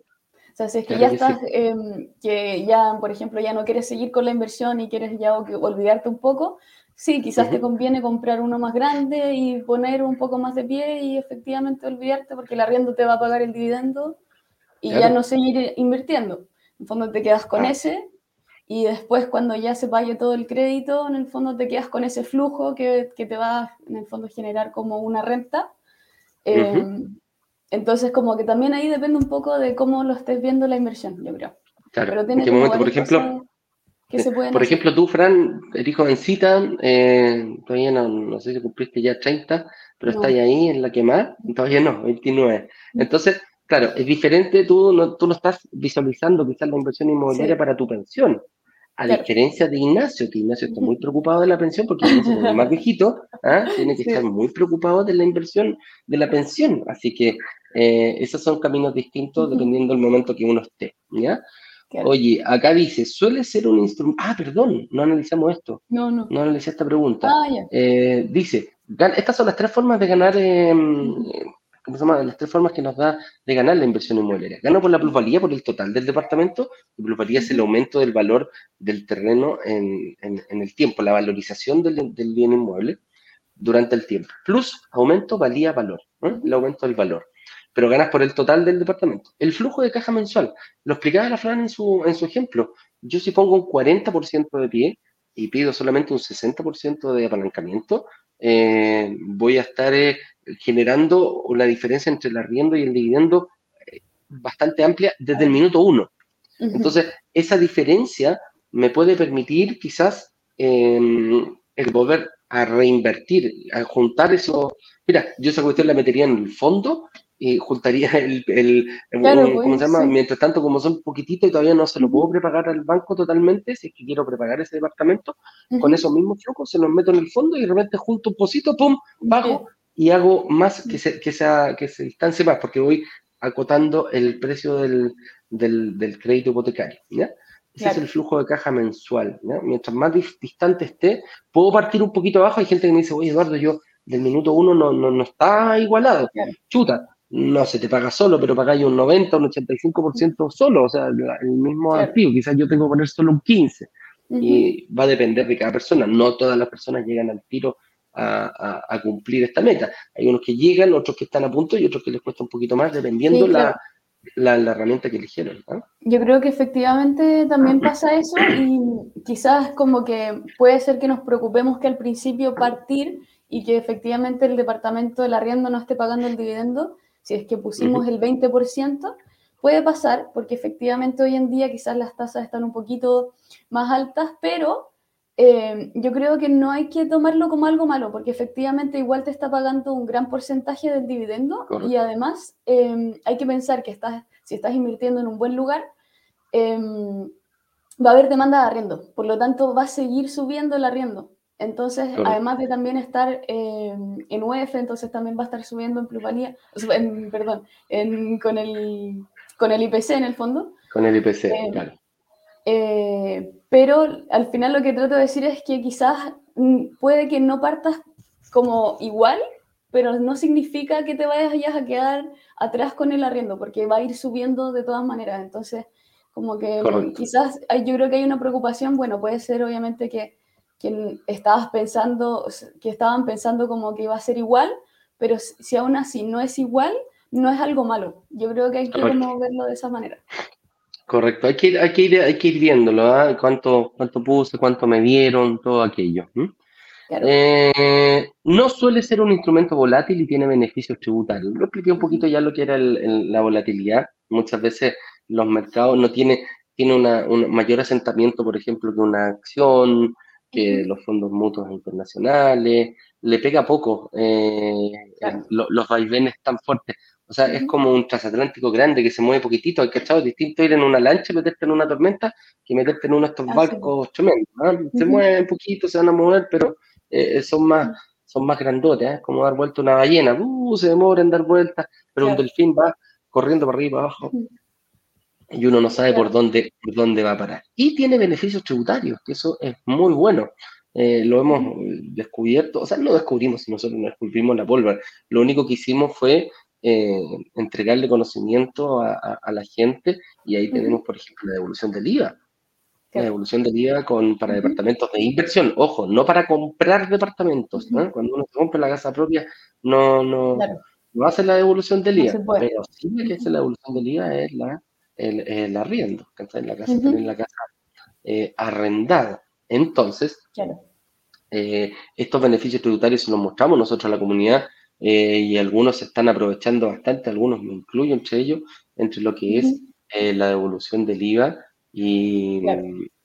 [0.53, 3.87] O sea, si es que ya estás, em, que ya, por ejemplo, ya no quieres
[3.87, 6.59] seguir con la inversión y quieres ya olvidarte un poco,
[6.93, 11.01] sí, quizás te conviene comprar uno más grande y poner un poco más de pie
[11.01, 14.17] y efectivamente olvidarte porque el arriendo te va a pagar el dividendo
[14.79, 16.47] y ya no seguir invirtiendo.
[16.79, 17.71] En fondo te quedas con ah.
[17.71, 18.07] ese
[18.67, 22.03] y después cuando ya se pague todo el crédito, en el fondo te quedas con
[22.03, 25.73] ese flujo que, que te va en el fondo a generar como una renta
[26.45, 27.15] Em,
[27.73, 31.17] entonces, como que también ahí depende un poco de cómo lo estés viendo la inversión,
[31.25, 31.57] yo creo.
[31.91, 33.45] Claro, en qué momento, por ejemplo,
[34.51, 39.65] por ejemplo, tú, Fran, eres jovencita, eh, todavía no, no, sé si cumpliste ya 30,
[39.97, 42.69] pero estás ahí en la que más, todavía no, 29.
[42.93, 47.75] Entonces, claro, es diferente, tú no, tú no estás visualizando quizás la inversión inmobiliaria para
[47.75, 48.39] tu pensión.
[48.95, 52.69] A diferencia de Ignacio, que Ignacio está muy preocupado de la pensión porque es más
[52.69, 53.65] viejito, ¿ah?
[53.75, 56.83] tiene que estar muy preocupado de la inversión de la pensión.
[56.87, 57.35] Así que
[57.73, 60.95] eh, esos son caminos distintos dependiendo del momento que uno esté.
[61.11, 61.41] ¿ya?
[62.03, 64.23] Oye, acá dice, suele ser un instrumento.
[64.23, 65.83] Ah, perdón, no analizamos esto.
[65.89, 66.27] No, no.
[66.29, 67.29] No analicé esta pregunta.
[67.29, 68.69] Ah, eh, dice,
[69.15, 71.15] estas son las tres formas de ganar em,
[71.83, 72.23] ¿cómo se llama?
[72.23, 74.59] Las tres formas que nos da de ganar la inversión inmobiliaria.
[74.63, 76.69] Gano por la plusvalía, por el total del departamento.
[76.97, 78.49] La plusvalía es el aumento del valor
[78.79, 82.99] del terreno en, el tiempo, la valorización del, bien inmueble
[83.53, 84.29] durante el tiempo.
[84.45, 86.01] Plus, aumento, valía, valor.
[86.21, 87.27] El aumento del valor.
[87.73, 89.31] Pero ganas por el total del departamento.
[89.39, 90.53] El flujo de caja mensual.
[90.83, 92.73] Lo explicaba la Fran en su, en su ejemplo.
[93.01, 94.99] Yo si pongo un 40% de pie
[95.35, 98.05] y pido solamente un 60% de apalancamiento,
[98.39, 100.17] eh, voy a estar eh,
[100.59, 103.49] generando una diferencia entre el arriendo y el dividendo
[103.87, 106.11] eh, bastante amplia desde el minuto uno.
[106.59, 108.39] Entonces, esa diferencia
[108.71, 114.75] me puede permitir quizás em, el volver a reinvertir, a juntar eso.
[115.07, 117.09] Mira, yo esa cuestión la metería en el fondo
[117.45, 120.05] y juntaría el, el, ¿cómo se llama?
[120.05, 123.75] Mientras tanto, como son poquititos y todavía no se lo puedo prepagar al banco totalmente,
[123.75, 125.35] si es que quiero prepagar ese departamento,
[125.81, 128.37] con esos mismos flujos se los meto en el fondo y de repente junto un
[128.37, 132.79] pocito, pum, bajo y hago más que se, que sea, que se distancie más, porque
[132.79, 133.03] voy
[133.41, 135.13] acotando el precio del,
[135.49, 137.29] del, del crédito hipotecario, ¿ya?
[137.73, 139.39] Ese es el flujo de caja mensual.
[139.63, 142.59] Mientras más distante esté, puedo partir un poquito abajo.
[142.59, 145.79] Hay gente que me dice, oye, Eduardo, yo del minuto uno no, no, no está
[145.79, 146.29] igualado.
[146.69, 151.07] Chuta, no se te paga solo, pero pagáis un 90, un 85% solo, o sea,
[151.07, 153.89] el mismo activo, quizás yo tengo que poner solo un 15,
[154.29, 157.77] y va a depender de cada persona, no todas las personas llegan al tiro
[158.13, 162.03] a, cumplir esta meta, hay unos que llegan, otros que están a punto y otros
[162.03, 163.81] que les cuesta un poquito más, dependiendo la,
[164.35, 165.57] la, herramienta que eligieron.
[166.01, 168.79] Yo creo que efectivamente también pasa eso y
[169.25, 174.45] quizás como que puede ser que nos preocupemos que al principio partir y que efectivamente
[174.45, 179.15] el departamento del arriendo no esté pagando el dividendo, si es que pusimos el 20%,
[179.61, 183.33] puede pasar, porque efectivamente hoy en día quizás las tasas están un poquito
[183.69, 184.91] más altas, pero
[185.37, 189.31] eh, yo creo que no hay que tomarlo como algo malo, porque efectivamente igual te
[189.31, 194.23] está pagando un gran porcentaje del dividendo y además em, hay que pensar que estás,
[194.43, 195.81] si estás invirtiendo en un buen lugar,
[196.51, 197.29] em,
[198.05, 201.31] va a haber demanda de arriendo, por lo tanto va a seguir subiendo el arriendo.
[201.63, 206.55] Entonces, además de también estar en UEF, entonces también va a estar subiendo en plusvalía,
[207.31, 207.63] perdón,
[208.41, 209.25] con, el,
[209.57, 210.73] con el IPC en el fondo.
[210.91, 211.93] Con el IPC, eh, claro.
[212.65, 217.39] Eh, pero al final lo que trato de decir es que quizás mm, puede que
[217.39, 217.99] no partas
[218.51, 219.39] como igual,
[219.91, 224.03] pero no significa que te vayas a quedar atrás con el arriendo, porque va a
[224.03, 225.41] ir subiendo de todas maneras.
[225.41, 225.85] Entonces,
[226.33, 226.81] como que
[227.15, 230.37] quizás yo creo que hay una preocupación, bueno, puede ser obviamente que
[230.83, 232.45] que estabas pensando,
[232.81, 234.69] que estaban pensando como que iba a ser igual,
[235.17, 236.91] pero si aún así no es igual,
[237.31, 238.25] no es algo malo.
[238.29, 240.17] Yo creo que hay que verlo de esa manera.
[241.07, 243.37] Correcto, hay que ir, hay que ir, hay que ir viéndolo, ¿ah?
[243.39, 246.29] cuánto, cuánto puse, cuánto me dieron, todo aquello.
[247.09, 251.53] Eh, no suele ser un instrumento volátil y tiene beneficios tributarios.
[251.53, 254.05] Lo expliqué un poquito ya lo que era la volatilidad.
[254.29, 254.95] Muchas veces
[255.29, 256.39] los mercados no tienen
[256.75, 260.15] tiene un mayor asentamiento, por ejemplo, que una acción,
[260.53, 264.91] que los fondos mutuos internacionales, le pega poco eh,
[265.49, 266.95] los vaivenes tan fuertes.
[267.25, 269.81] O sea, es como un transatlántico grande que se mueve poquitito.
[269.81, 272.33] Hay que es distinto ir en una lancha y meterte en una tormenta
[272.63, 274.53] que meterte en uno de estos barcos tremendos.
[274.63, 274.77] ¿ah?
[274.93, 276.77] Se mueven poquito, se van a mover, pero
[277.09, 279.19] eh, son más son más grandotes, ¿eh?
[279.21, 280.35] como dar vuelta una ballena.
[280.39, 282.97] Uh, se demora en dar vueltas, pero un delfín va
[283.29, 284.31] corriendo para arriba, para abajo
[285.53, 287.63] y uno no sabe por dónde, por dónde va a parar.
[287.75, 290.49] Y tiene beneficios tributarios, que eso es muy bueno.
[290.93, 291.75] Eh, lo hemos
[292.13, 294.99] descubierto, o sea, no descubrimos, nosotros no descubrimos la pólvora.
[295.29, 296.51] Lo único que hicimos fue
[296.81, 297.21] eh,
[297.55, 302.37] entregarle conocimiento a, la gente y ahí tenemos, por ejemplo, la devolución del IVA.
[303.13, 305.73] La devolución del IVA con, para departamentos de inversión.
[305.77, 307.87] Ojo, no para comprar departamentos.
[307.89, 309.47] Cuando uno compra la casa propia,
[309.81, 310.57] no, no,
[311.13, 312.33] no hace la devolución del IVA.
[312.59, 314.81] pero sí que hace la devolución del IVA es la
[315.15, 317.55] el, arriendo, en la casa, la casa
[318.23, 319.43] eh, arrendada.
[319.67, 320.39] Entonces,
[321.51, 324.67] eh, estos beneficios tributarios se los mostramos nosotros a la comunidad
[324.99, 328.61] eh, y algunos se están aprovechando bastante, algunos me incluyo entre ellos,
[328.95, 329.81] entre lo que es
[330.35, 331.57] la devolución del IVA
[331.91, 332.61] y,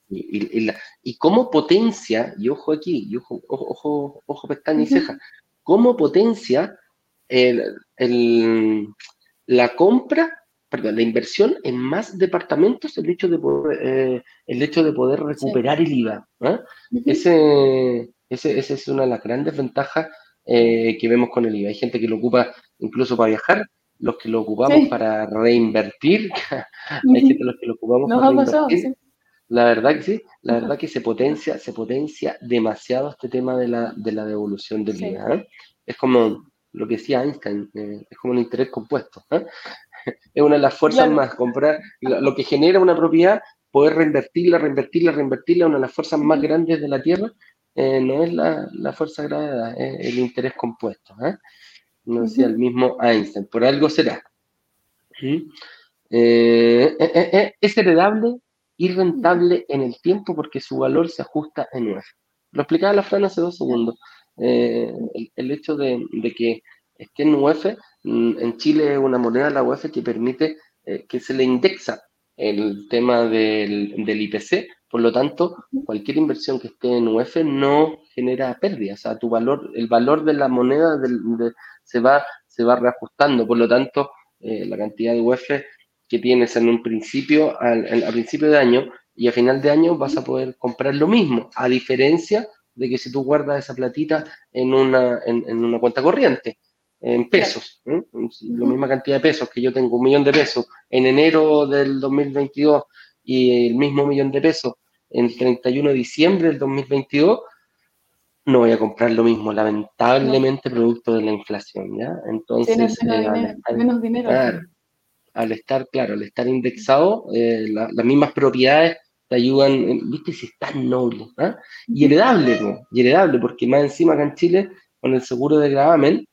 [0.09, 5.18] y, cómo potencia, y ojo aquí, y ojo, ojo, ojo, pestaña y ceja,
[5.62, 6.78] cómo potencia
[7.28, 7.76] el,
[9.47, 14.84] la compra perdón, la inversión en más departamentos, el hecho de poder, eh, el hecho
[14.84, 16.28] de poder recuperar el IVA.
[16.40, 16.58] ¿eh?
[17.06, 20.08] ese, ese, esa es una de las grandes ventajas
[20.44, 21.70] eh, que vemos con el IVA.
[21.70, 23.66] Hay gente que lo ocupa incluso para viajar,
[23.98, 26.30] los que lo ocupamos para reinvertir,
[27.14, 28.94] hay gente los que lo ocupamos para reinvertir.
[29.48, 33.68] La verdad que sí, la verdad que se potencia, se potencia demasiado este tema de
[33.68, 35.42] la, de la devolución del IVA.
[35.86, 39.24] Es como, lo que decía Einstein, eh, es como un interés compuesto.
[39.30, 39.46] ¿eh?
[40.34, 43.40] es una de las fuerzas más, comprar lo, que genera una propiedad,
[43.70, 47.30] poder reinvertirla, reinvertirla, reinvertirla, una de las fuerzas más grandes de la Tierra,
[47.74, 51.14] eh, no es la, la fuerza gravedad, es el interés compuesto.
[52.04, 54.22] No decía el mismo Einstein, por algo será.
[56.11, 58.40] es heredable
[58.78, 62.04] y rentable en el tiempo porque su valor se ajusta en UF.
[62.52, 63.98] Lo explicaba la Fran hace dos segundos.
[64.38, 64.92] Eh,
[65.34, 66.06] el, hecho de,
[66.36, 66.62] que
[66.99, 67.66] esté en UF,
[68.05, 72.03] mm, en Chile es una moneda, la UF, que permite eh, que se le indexa
[72.36, 78.57] el tema del, IPC, por lo tanto, cualquier inversión que esté en UF no genera
[78.61, 80.99] pérdidas, o sea, tu valor, el valor de la moneda
[81.82, 85.51] se, va, se va reajustando, por lo tanto, eh, la cantidad de UF
[86.09, 90.16] que tienes en un principio, al, principio de año, y a final de año vas
[90.16, 94.72] a poder comprar lo mismo, a diferencia de que si tú guardas esa platita en
[94.72, 96.59] una, en, una cuenta corriente,
[97.01, 98.03] en pesos, ¿eh?
[98.12, 102.01] la misma cantidad de pesos que yo tengo, un millón de pesos en enero del
[102.01, 102.82] 2022
[103.22, 104.74] y el mismo millón de pesos
[105.11, 107.40] en 31 de diciembre del 2022,
[108.46, 112.14] no voy a comprar lo mismo, lamentablemente producto de la inflación, ¿ya?
[112.30, 114.30] Entonces, menos, eh, dinero, menos dinero.
[115.34, 118.96] al estar, claro, al estar indexado, eh, las mismas propiedades
[119.28, 121.57] te ayudan, eh, viste, si es tan noble, ¿ah?
[121.86, 122.78] y heredable, ¿no?
[122.90, 124.70] y heredable, porque más encima acá en Chile,
[125.01, 126.26] con el seguro de gravamen,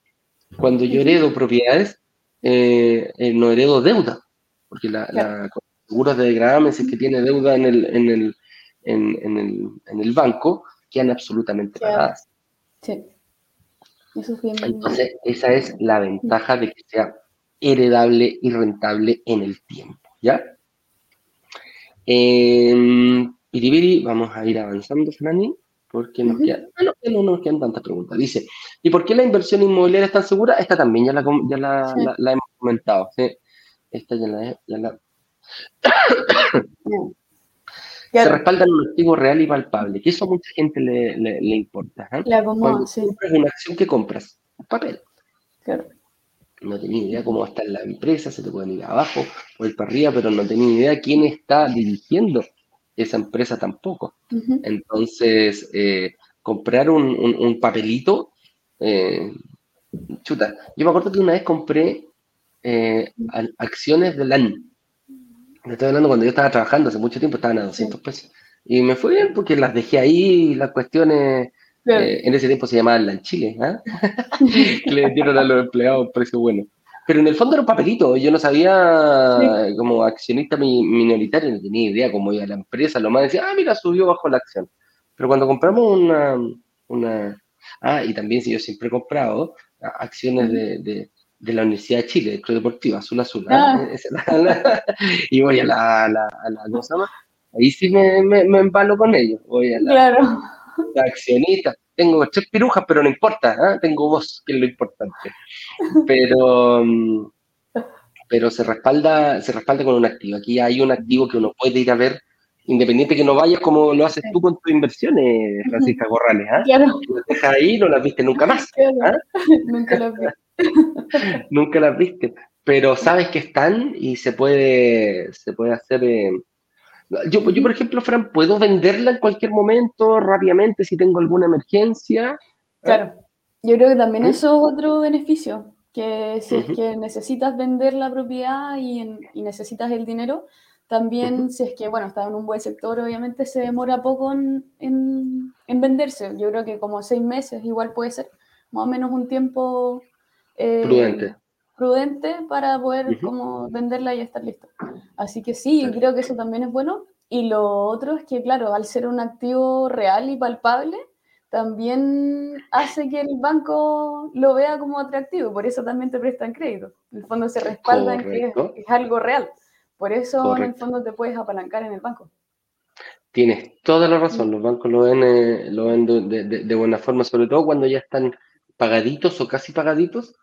[0.58, 2.00] cuando yo heredo propiedades,
[2.42, 4.22] eh, eh, no heredo deuda,
[4.68, 5.50] porque la, la
[5.88, 8.36] seguros de gravamen, si es que tiene deuda en el, en el,
[8.84, 12.28] en, el, en el banco, quedan absolutamente pagadas.
[12.82, 13.04] Sí.
[14.16, 17.16] Eso es bien Entonces, esa es la ventaja de que sea
[17.60, 20.44] heredable y rentable en el tiempo, ¿ya?
[22.06, 25.56] Eh, Piribiri, vamos a ir avanzando, Fanani,
[25.96, 28.18] porque nos quedan, ah, no, nos quedan tantas preguntas.
[28.18, 28.46] Dice,
[28.84, 30.56] ¿y por qué la inversión inmobiliaria es tan segura?
[30.56, 33.10] Esta también ya la, ya la, hemos comentado.
[33.90, 34.60] Esta ya la...
[34.68, 35.00] Ya la...
[38.12, 41.56] Se respalda en un activo real y palpable, que eso a mucha gente le, le,
[41.56, 42.08] importa.
[42.14, 42.24] ¿eh?
[42.26, 43.02] La Cuando sí.
[43.02, 44.40] compras una acción que compras,
[44.70, 45.02] papel.
[45.64, 45.90] Claro
[46.62, 49.26] no tenía idea cómo va a estar la empresa, se te pueden ir abajo
[49.60, 52.44] o ir para arriba, pero no tenía idea quién está dirigiendo
[52.96, 54.16] esa empresa tampoco.
[54.64, 58.32] Entonces, eh, comprar un, papelito,
[58.80, 59.32] eh,
[60.24, 62.08] chuta, yo me acuerdo que una vez compré
[62.64, 63.12] eh,
[63.58, 64.72] acciones de LAN.
[65.66, 68.32] Me estoy hablando cuando yo estaba trabajando, hace mucho tiempo estaban a 200 pesos.
[68.64, 71.50] Y me fue bien porque las dejé ahí, las cuestiones
[71.86, 73.82] eh, en ese tiempo se llamaba en Chile, ¿ah?
[74.86, 76.66] le dieron a los empleados un precio bueno.
[77.08, 79.38] Pero en el fondo era un papelito, yo no sabía,
[79.78, 83.76] como accionista minoritario, no tenía idea cómo iba la empresa, lo más decía, ah, mira,
[83.76, 84.70] subió bajo la acción.
[85.16, 86.36] Pero cuando compramos una,
[86.88, 87.42] una
[87.82, 92.32] ah, y también si yo siempre he comprado acciones de, de, la Universidad de Chile,
[92.32, 93.88] de Club Deportivo, Azul Azul, ¿ah?
[94.28, 94.84] ah.
[95.30, 97.10] y voy a la, a la, a la,
[97.58, 99.92] Ahí sí me, me, me, embalo con ellos, voy a la...
[99.92, 100.42] Claro
[100.96, 101.76] accionista.
[101.96, 103.80] Tengo tres pirujas, pero no importa, ¿ah?
[103.82, 105.32] tengo voz, que es lo importante.
[106.06, 107.28] Pero, mm,
[108.28, 110.38] pero se respalda, se respalda con un activo.
[110.38, 112.20] Aquí hay un activo que uno puede ir a ver,
[112.66, 116.48] independiente que no vayas como lo haces tú con tus inversiones, Francisca Corrales.
[116.52, 116.64] ¿ah?
[116.66, 117.00] Claro.
[117.14, 118.70] Las dejas ahí no las viste nunca más.
[119.04, 119.18] ¿ah?
[119.66, 120.34] Nunca las viste.
[121.50, 122.34] nunca las viste.
[122.64, 126.02] Pero sabes que están y se puede, se puede hacer.
[127.30, 132.38] Yo, yo, por ejemplo, Fran, ¿puedo venderla en cualquier momento, rápidamente, si tengo alguna emergencia?
[132.82, 133.14] Claro,
[133.62, 138.12] yo creo que también eso es otro beneficio, que si es que necesitas vender la
[138.12, 139.02] propiedad y,
[139.34, 140.48] y necesitas el dinero,
[140.88, 144.66] también si es que, bueno, está en un buen sector, obviamente se demora poco en,
[144.80, 146.34] en, en, venderse.
[146.38, 148.30] Yo creo que como seis meses igual puede ser,
[148.72, 150.04] más o menos un tiempo...
[150.58, 151.36] Eh, Prudente
[151.76, 154.68] prudente para poder como venderla y estar listo.
[155.18, 157.06] Así que sí, creo que eso también es bueno.
[157.28, 160.98] Y lo otro es que, claro, al ser un activo real y palpable,
[161.50, 166.92] también hace que el banco lo vea como atractivo, por eso también te prestan crédito.
[167.12, 169.50] En el fondo se respalda en que es, algo real.
[169.98, 172.30] Por eso en el fondo te puedes apalancar en el banco.
[173.32, 177.48] Tienes toda la razón, los bancos lo ven, eh, lo ven de, buena forma, sobre
[177.48, 178.36] todo cuando ya están
[178.78, 180.36] pagaditos o casi pagaditos,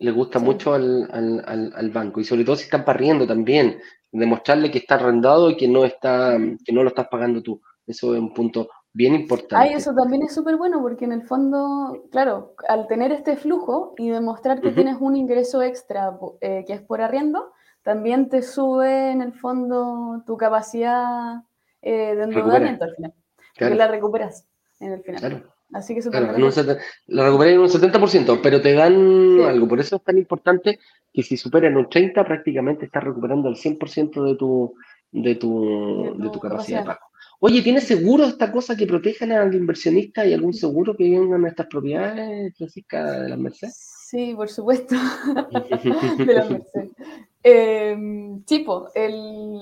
[0.00, 3.80] le gusta mucho al, al, al, banco y sobre todo si están parriendo también,
[4.10, 7.60] demostrarle que está arrendado y que no está, que no lo estás pagando tú.
[7.86, 9.56] Eso es un punto bien importante.
[9.56, 13.94] Ay, eso también es súper bueno porque en el fondo, claro, al tener este flujo
[13.98, 19.10] y demostrar que tienes un ingreso extra eh, que es por arriendo, también te sube
[19.10, 21.42] en el fondo tu capacidad
[21.82, 23.14] eh, de endeudamiento al final.
[23.58, 24.46] Porque la recuperas
[24.80, 25.50] en el final.
[25.72, 26.52] Así que claro, en un
[27.06, 29.68] lo recuperas en un 70%, pero te dan algo.
[29.68, 30.78] Por eso es tan importante
[31.12, 34.74] que si superan un 30, prácticamente estás recuperando el 100% de tu,
[35.12, 37.00] de tu, de tu, capacidad de pago.
[37.42, 41.48] Oye, ¿tienes seguro esta cosa que protejan al inversionista y algún seguro que vengan a
[41.48, 44.00] estas propiedades, Francisca, de las Mercedes?
[44.10, 44.94] Sí, por supuesto,
[46.18, 46.90] de las Mercedes.
[47.42, 47.96] Eh,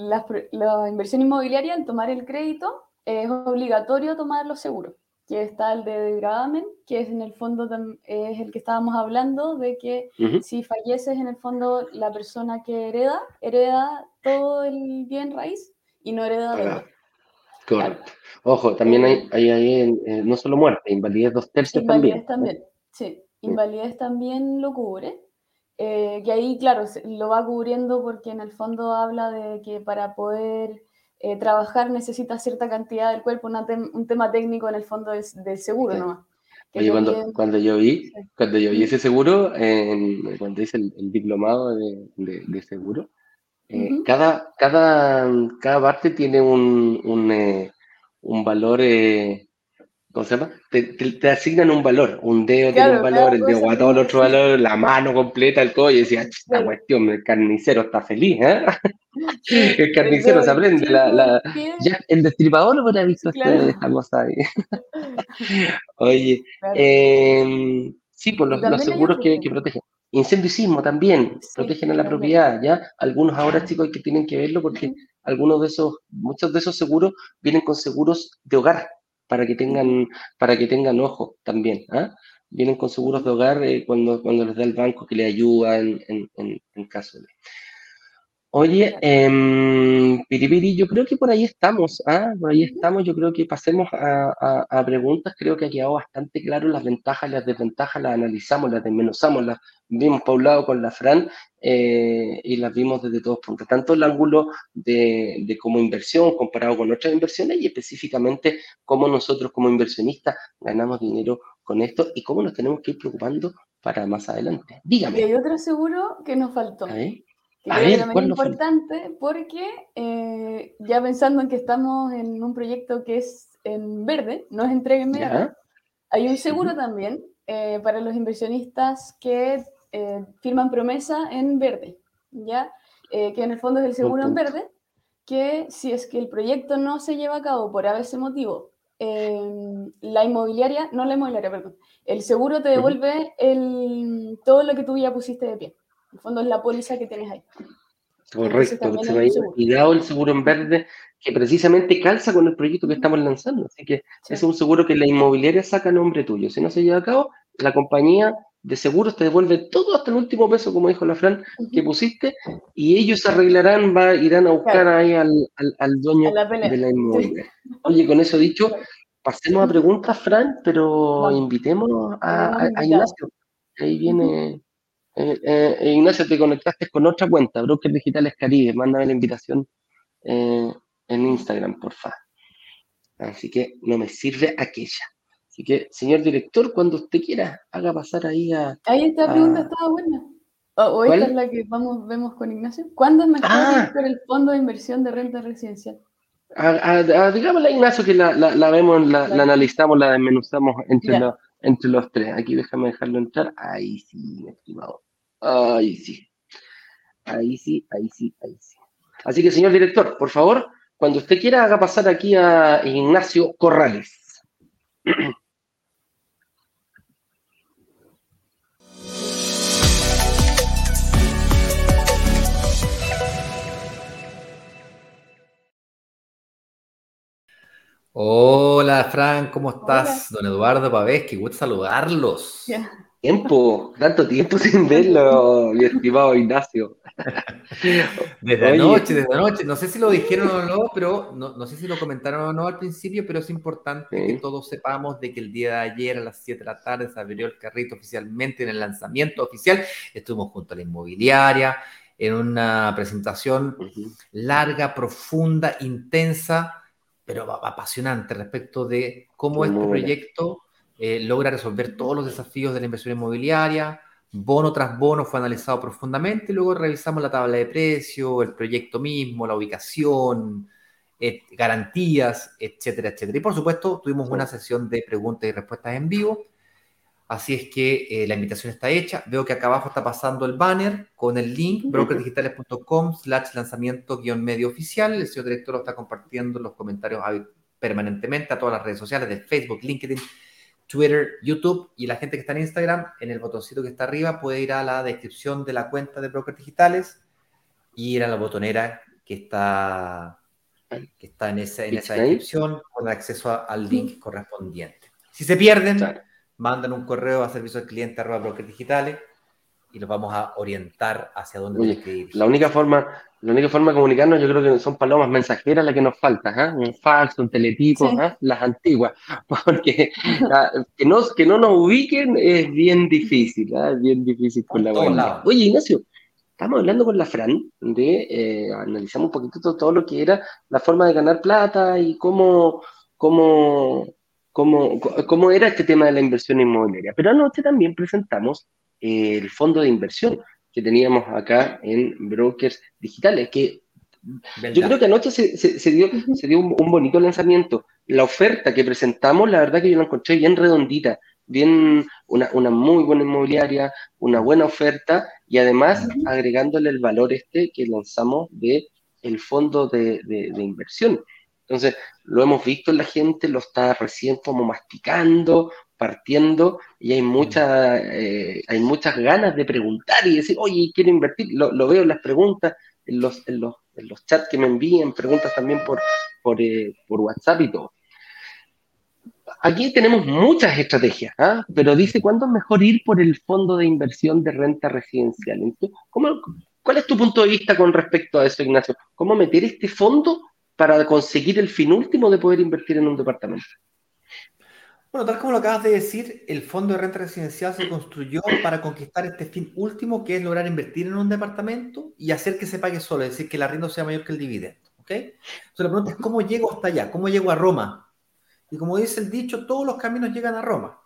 [0.09, 4.94] la, la, inversión inmobiliaria, al tomar el crédito, es obligatorio tomar los seguros,
[5.28, 7.68] que está el de gravamen, que es en el fondo
[8.04, 10.10] es el que estábamos hablando, de que
[10.42, 16.12] si falleces en el fondo la persona que hereda, hereda todo el bien raíz y
[16.12, 16.84] no hereda deuda.
[17.68, 18.12] Correcto.
[18.44, 22.64] Ojo, también hay, hay, hay eh, no solo muerte, invalidez dos tercios invalidez también.
[22.90, 23.22] sí.
[23.40, 25.20] Invalidez también lo cubre.
[25.76, 30.16] Eh, que ahí, claro, lo va cubriendo porque en el fondo habla de que para
[30.16, 30.82] poder
[31.20, 35.94] eh, trabajar necesita cierta cantidad del cuerpo, un tema técnico en el fondo del, seguro
[35.94, 36.18] no nomás.
[36.74, 39.52] Oye, cuando, cuando, yo vi, cuando yo vi ese seguro,
[40.38, 43.08] cuando hice el, diplomado de, de, seguro,
[43.68, 47.72] eh, cada, cada, cada parte tiene un, un, eh,
[48.22, 49.47] un valor, eh,
[50.12, 50.50] ¿cómo se llama?
[50.70, 54.59] Te, te, asignan un valor, un dedo tiene un valor, el dedo guatón otro valor,
[54.59, 58.64] la mano completa, el codo, y decía, esta cuestión, el carnicero está feliz, ¿eh?
[59.78, 61.42] el carnicero se aprende, la, la,
[61.80, 63.62] ya, el destripador lo hubiera visto claro.
[63.62, 64.34] esta cosa ahí.
[65.96, 66.42] Oye,
[66.74, 69.82] eh, sí, por los, los seguros que, que protegen.
[70.11, 72.80] Incendio y sismo también protegen a la propiedad, ¿ya?
[72.96, 77.12] Algunos ahora, chicos, que tienen que verlo porque algunos de esos, muchos de esos seguros
[77.42, 78.88] vienen con seguros de hogar
[79.28, 80.08] para que tengan,
[80.38, 82.14] para que tengan ojo también, ¿ah?
[82.50, 85.78] Vienen con seguros de hogar eh, cuando, cuando les da el banco que le ayuda
[85.78, 87.26] en, en, en caso de...
[88.50, 92.32] Oye, eh, Piripiri, yo creo que por ahí estamos, ¿ah?
[92.40, 96.68] Por ahí estamos, yo creo que pasemos a, preguntas, creo que ha quedado bastante claro
[96.68, 99.58] las ventajas y las desventajas, las analizamos, las desmenuzamos, las
[99.89, 101.30] vimos por un lado con la Fran
[101.61, 106.76] eh, y las vimos desde todos puntos, tanto el ángulo de, de como inversión comparado
[106.76, 112.43] con otras inversiones y específicamente cómo nosotros como inversionistas ganamos dinero con esto y cómo
[112.43, 114.80] nos tenemos que ir preocupando para más adelante.
[114.84, 115.20] Dígame.
[115.20, 116.86] Y hay otro seguro que nos faltó.
[117.64, 124.07] Es importante porque eh, ya pensando en que estamos en un proyecto que es en
[124.07, 125.57] verde, no es entrega inmediata,
[126.11, 129.62] hay un seguro también eh, para los inversionistas que
[129.93, 131.99] eh, firman promesa en verde,
[132.30, 132.72] ¿ya?
[133.11, 134.68] que en el fondo es el seguro en verde,
[135.24, 140.24] que si es que el proyecto no se lleva a cabo por ese motivo, la
[140.24, 145.14] inmobiliaria, no la inmobiliaria, perdón, el seguro te devuelve el, todo lo que tú ya
[145.14, 145.76] pusiste de pie.
[146.12, 147.43] En el fondo es la póliza que tienes ahí.
[148.32, 150.86] Correcto, se me había olvidado el seguro en verde
[151.20, 153.66] que precisamente calza con el proyecto que estamos lanzando.
[153.66, 156.51] Así que es un seguro que la inmobiliaria saca a nombre tuyo.
[156.51, 158.34] Si no se lleva a cabo, la compañía
[158.68, 161.42] de seguros te devuelve todo hasta el último peso, como dijo la Fran,
[161.72, 162.34] que pusiste,
[162.74, 165.32] y ellos arreglarán, va, irán a buscar ahí al,
[165.78, 167.50] al, dueño de la inmobiliaria.
[167.82, 168.70] Oye, con eso dicho,
[169.22, 173.30] pasemos a preguntas, Fran, pero invitemos a, a Ignacio.
[173.78, 174.60] Ahí viene
[175.16, 178.74] eh, eh, Ignacio, te conectaste con otra cuenta, Brokers Digitales Caribe.
[178.74, 179.66] Mándame la invitación
[180.22, 180.72] eh,
[181.08, 182.14] en Instagram, porfa.
[183.16, 185.06] Así que no me sirve aquella.
[185.59, 188.78] Así que, señor director, cuando usted quiera, haga pasar ahí a.
[188.84, 190.22] Ahí esta pregunta estaba buena.
[190.76, 192.84] O, esta es la que vamos, vemos con Ignacio.
[192.94, 193.92] ¿Cuándo es mejor ah.
[194.04, 195.98] el fondo de inversión de renta residencial?
[197.34, 201.20] digámosle a Ignacio que la, la, vemos, la, analizamos, la desmenuzamos entre,
[201.62, 202.34] entre los tres.
[202.36, 203.52] Aquí déjame dejarlo entrar.
[203.56, 205.02] Ahí sí, mi estimado.
[205.40, 206.24] Ahí sí.
[207.24, 208.76] Ahí sí, ahí sí, ahí sí.
[209.24, 214.44] Así que, señor director, por favor, cuando usted quiera, haga pasar aquí a Ignacio Corrales.
[228.20, 230.28] Hola, Fran, ¿cómo estás?
[230.30, 232.64] Don Eduardo Pavés, qué gusto saludarlos.
[233.20, 236.98] Tiempo, tanto tiempo sin verlo, mi estimado Ignacio.
[238.40, 239.62] Desde anoche, desde anoche.
[239.62, 242.66] No sé si lo dijeron o no, pero no, sé si lo comentaron o no
[242.66, 246.22] al principio, pero es importante que todos sepamos de que el día de ayer a
[246.22, 249.84] las 7 de la tarde se abrió el carrito oficialmente en el lanzamiento oficial.
[250.12, 251.76] Estuvimos junto a la inmobiliaria
[252.18, 253.76] en una presentación
[254.32, 256.82] larga, profunda, intensa,
[257.28, 260.62] pero apasionante respecto de cómo este proyecto
[260.96, 264.00] eh, logra resolver todos los desafíos de la inversión inmobiliaria.
[264.32, 268.98] Bono tras bono fue analizado profundamente y luego revisamos la tabla de precios, el proyecto
[268.98, 270.70] mismo, la ubicación,
[271.52, 273.36] garantías, etcétera, etcétera.
[273.36, 276.46] Y por supuesto, tuvimos una sesión de preguntas y respuestas en vivo.
[277.28, 279.22] Así es que eh, la invitación está hecha.
[279.26, 284.42] Veo que acá abajo está pasando el banner con el link brokerdigitales.com slash lanzamiento guion
[284.42, 285.12] medio oficial.
[285.12, 287.22] El señor director lo está compartiendo en los comentarios
[287.78, 290.18] permanentemente a todas las redes sociales de Facebook, LinkedIn,
[290.86, 294.40] Twitter, YouTube y la gente que está en Instagram, en el botoncito que está arriba
[294.40, 297.20] puede ir a la descripción de la cuenta de Brokers Digitales
[297.94, 300.40] y ir a la botonera que está,
[300.88, 305.12] que está en, esa, en esa descripción con acceso al link correspondiente.
[305.30, 305.98] Si se pierden,
[306.59, 309.18] mandan un correo a servicio al cliente arroba brokers digitales
[309.92, 312.36] y los vamos a orientar hacia dónde tienen que ir.
[312.36, 313.06] La única forma,
[313.40, 316.59] la única forma de comunicarnos, yo creo que son palomas mensajeras las que nos faltan,
[316.59, 316.72] ¿eh?
[316.76, 318.36] un fax, un teletipo, ¿eh?
[318.40, 319.12] las antiguas,
[319.64, 320.12] porque
[320.52, 323.92] ah, que, no, que no nos ubiquen es bien difícil, ¿eh?
[323.92, 325.42] es bien difícil con la buena.
[325.44, 326.02] Oye, Ignacio,
[326.50, 330.80] estamos hablando con la Fran de, eh, analizamos un poquito todo, lo que era la
[330.80, 332.82] forma de ganar plata y cómo,
[333.16, 334.06] cómo,
[334.59, 337.12] cómo, cómo era este tema de la inversión inmobiliaria.
[337.14, 338.66] Pero anoche también presentamos
[338.98, 340.40] el fondo de inversión
[340.72, 343.82] que teníamos acá en Brokers Digitales, que
[344.74, 347.86] yo creo que anoche se, se, dio, se dio un, bonito lanzamiento.
[348.09, 352.70] La oferta que presentamos, la verdad que yo la encontré bien redondita, bien una, una
[352.70, 358.88] muy buena inmobiliaria, una buena oferta y además agregándole el valor este que lanzamos de
[359.22, 361.20] el fondo de, de, de inversión.
[361.68, 367.20] Entonces, lo hemos visto en la gente, lo está recién como masticando, partiendo y hay,
[367.20, 371.48] mucha, eh, hay muchas ganas de preguntar y decir, oye, quiero invertir.
[371.50, 375.12] Lo, veo en las preguntas, en los, en los, en los chats que me envían,
[375.12, 376.00] preguntas también por,
[376.42, 377.92] por, eh, por WhatsApp y todo.
[379.60, 381.66] Aquí tenemos muchas estrategias, ¿ah?
[381.74, 385.60] pero dice cuándo es mejor ir por el fondo de inversión de renta residencial.
[386.08, 386.40] ¿cómo,
[386.82, 388.94] ¿Cuál es tu punto de vista con respecto a eso, Ignacio?
[389.14, 390.42] ¿Cómo meter este fondo
[390.78, 393.66] para conseguir el fin último de poder invertir en un departamento?
[395.10, 398.80] Bueno, tal como lo acabas de decir, el fondo de renta residencial se construyó para
[398.80, 402.78] conquistar este fin último, que es lograr invertir en un departamento y hacer que se
[402.78, 404.88] pague solo, es decir, que el arriendo sea mayor que el dividendo.
[404.98, 405.10] ¿ok?
[405.10, 405.34] Entonces
[405.78, 407.10] la pregunta es, ¿cómo llego hasta allá?
[407.10, 408.12] ¿Cómo llego a Roma?
[408.70, 411.00] Y como dice el dicho, todos los caminos llegan a Roma.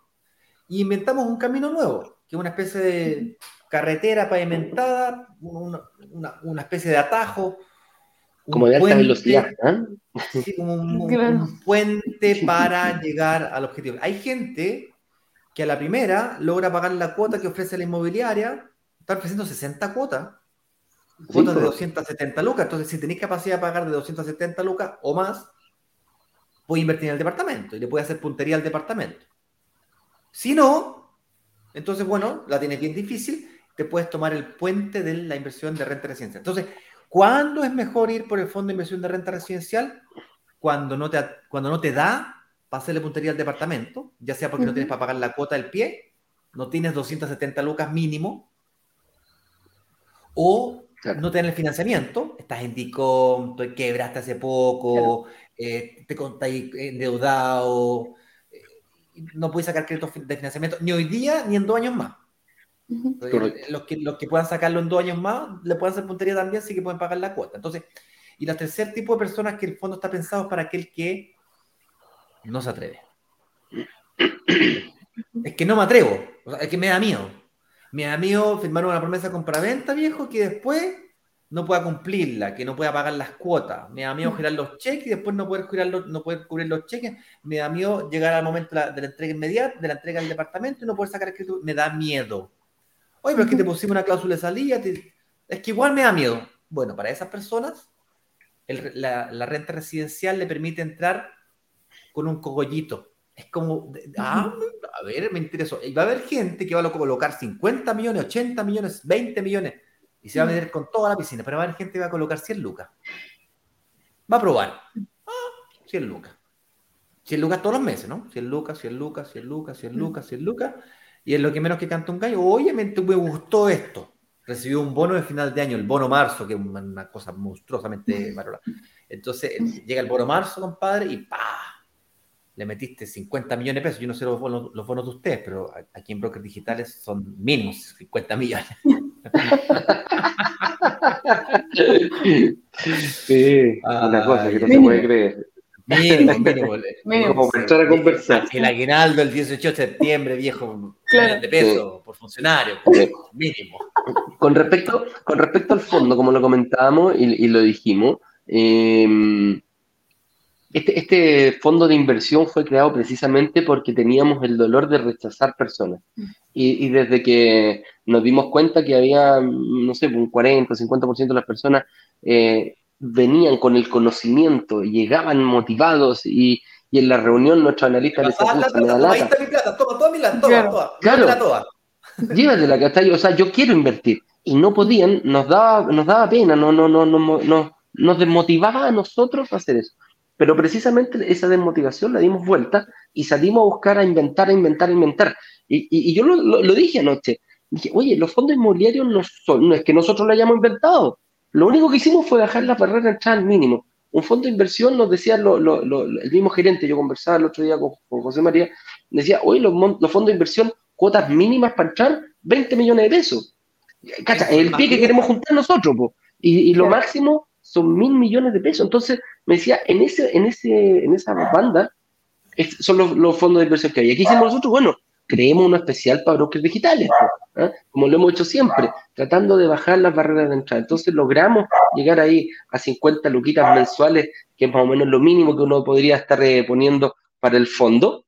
[0.67, 3.37] Y inventamos un camino nuevo, que es una especie de
[3.71, 5.81] carretera pavimentada, una,
[6.43, 7.57] una especie de atajo,
[8.49, 9.51] como de alta velocidad.
[10.31, 13.97] Sí, como un, puente para llegar al objetivo.
[14.01, 14.93] Hay gente
[15.53, 18.69] que a la primera logra pagar la cuota que ofrece la inmobiliaria,
[18.99, 20.29] está ofreciendo 60 cuotas,
[21.27, 22.65] cuotas de 270 lucas.
[22.65, 25.47] Entonces, si tenéis capacidad de pagar de 270 lucas o más,
[26.65, 29.25] puedes invertir en el departamento y le puedes hacer puntería al departamento.
[30.31, 31.17] Si no,
[31.73, 35.85] entonces, bueno, la tienes bien difícil, te puedes tomar el puente de la inversión de
[35.85, 36.41] renta residencial.
[36.41, 36.67] Entonces,
[37.13, 40.01] ¿Cuándo es mejor ir por el fondo de inversión de renta residencial?
[40.57, 44.65] Cuando no te, cuando no te da para hacerle puntería al departamento, ya sea porque
[44.65, 46.15] no tienes para pagar la cuota del pie,
[46.53, 48.51] no tienes 270 lucas mínimo,
[50.33, 50.85] o
[51.19, 58.15] no tienes el financiamiento, estás en DICOM, quebraste hace poco, eh, te contáis endeudado,
[58.51, 58.63] eh,
[59.35, 62.22] no puedes sacar créditos de financiamiento ni hoy día ni en dos años más.
[62.87, 66.61] Los que, los que puedan sacarlo en dos años más, le pueden hacer puntería también,
[66.61, 67.57] sí que pueden pagar la cuota.
[67.57, 67.83] Entonces,
[68.37, 71.35] y el tercer tipo de personas que el fondo está pensado para aquel que
[72.43, 72.99] no se atreve.
[75.43, 76.19] Es que no me atrevo,
[76.59, 77.29] es que me da miedo.
[77.91, 80.95] Me da miedo firmar una promesa de compraventa, viejo, que después
[81.49, 83.87] no pueda cumplirla, que no pueda pagar las cuotas.
[83.91, 86.87] Me da miedo girar los cheques y después no poder, girar no poder cubrir los
[86.87, 87.13] cheques.
[87.43, 90.83] Me da miedo llegar al momento de la, entrega inmediata, de la entrega del departamento
[90.83, 91.61] y no poder sacar escritura.
[91.63, 92.51] Me da miedo.
[93.25, 94.81] Oye, pero es que te pusimos una cláusula de salida,
[95.47, 96.47] es que igual me da miedo.
[96.69, 97.89] Bueno, para esas personas,
[98.67, 101.31] la, renta residencial le permite entrar
[102.11, 103.13] con un cogollito.
[103.33, 104.53] Es como, ah,
[104.93, 105.79] a ver, me interesó.
[105.83, 109.73] Y va a haber gente que va a colocar 50 millones, 80 millones, 20 millones
[110.21, 111.99] y se va a meter con toda la piscina, pero va a haber gente que
[111.99, 112.89] va a colocar 100 lucas.
[114.31, 114.81] Va a probar.
[115.27, 115.31] Ah,
[115.85, 116.33] 100 lucas.
[117.23, 118.29] 100 lucas todos los meses, ¿no?
[118.31, 120.75] 100 lucas, 100 lucas, 100 lucas, 100 lucas, 100 lucas.
[121.25, 122.41] Y es lo que menos que canta un gallo.
[122.41, 124.11] Oye, me, gustó esto.
[124.45, 128.33] Recibió un bono de final de año, el bono marzo, que es una cosa monstruosamente
[128.33, 128.61] valorada.
[129.07, 131.37] Entonces llega el bono marzo, compadre, y ¡pa!
[132.55, 134.01] Le metiste 50 millones de pesos.
[134.01, 137.41] Yo no sé los bonos, los bonos de ustedes, pero aquí en brokers digitales son
[137.41, 138.67] mínimos 50 millones.
[143.25, 145.52] sí, una cosa que no se puede creer.
[145.85, 146.73] Mínimo, mínimo.
[147.05, 148.47] mínimo Como empezar a conversar.
[148.51, 152.75] El aguinaldo el 18 de septiembre, viejo, de peso por funcionario,
[153.33, 153.77] mínimo.
[154.39, 158.17] Con respecto, con respecto al fondo, como lo comentábamos y, lo dijimos,
[158.47, 159.61] em,
[160.71, 166.01] este, este fondo de inversión fue creado precisamente porque teníamos el dolor de rechazar personas.
[166.15, 166.25] Mm.
[166.53, 171.45] Y, desde que nos dimos cuenta que había, no sé, un 40, 50% de las
[171.45, 171.83] personas
[172.21, 172.75] eh,
[173.05, 179.19] venían con el conocimiento, llegaban motivados y, en la reunión nuestro analista les decía, Ahí
[179.19, 181.37] está mi plata, toma toda mi plata, toma, toma, claro.
[181.37, 181.65] toda.
[182.35, 183.09] Llévatela, ¿cachai?
[183.09, 184.19] O sea, yo quiero invertir.
[184.43, 188.87] Y no podían, nos daba, nos daba pena, no, no, no, no, no, nos desmotivaba
[188.87, 189.93] a nosotros hacer eso.
[190.37, 194.89] Pero precisamente esa desmotivación la dimos vuelta y salimos a buscar, a inventar, a inventar,
[194.89, 195.35] a inventar.
[195.67, 197.39] Y, y, yo lo, lo, dije anoche.
[197.69, 201.19] Dije, oye, los fondos inmobiliarios no, son, no es que nosotros lo hayamos inventado.
[201.53, 203.85] Lo único que hicimos fue bajar la barrera de entrada al mínimo.
[204.11, 207.77] Un fondo de inversión, nos decía lo, el mismo gerente, yo conversaba el otro día
[207.79, 208.69] con, José María,
[209.09, 213.55] decía, oye, los, los fondos de inversión, cuotas mínimas para entrar, 20 millones de pesos.
[214.25, 215.95] Cacha, el pie que queremos juntar nosotros,
[216.39, 218.85] Y, y, lo máximo son mil millones de pesos.
[218.85, 221.91] Entonces, me decía, en, ese, en, ese, en esa banda
[222.79, 224.11] son los, fondos de inversión que hay.
[224.11, 224.95] Aquí hicimos nosotros, bueno,
[225.27, 227.09] creemos uno especial para brokers digitales,
[227.55, 227.71] ¿ah?
[227.89, 230.81] como lo hemos hecho siempre, tratando de bajar las barreras de entrada.
[230.81, 231.65] Entonces logramos
[231.95, 235.83] llegar ahí a 50 luquitas mensuales, que es más o menos lo mínimo que uno
[235.83, 238.25] podría estar poniendo para el fondo.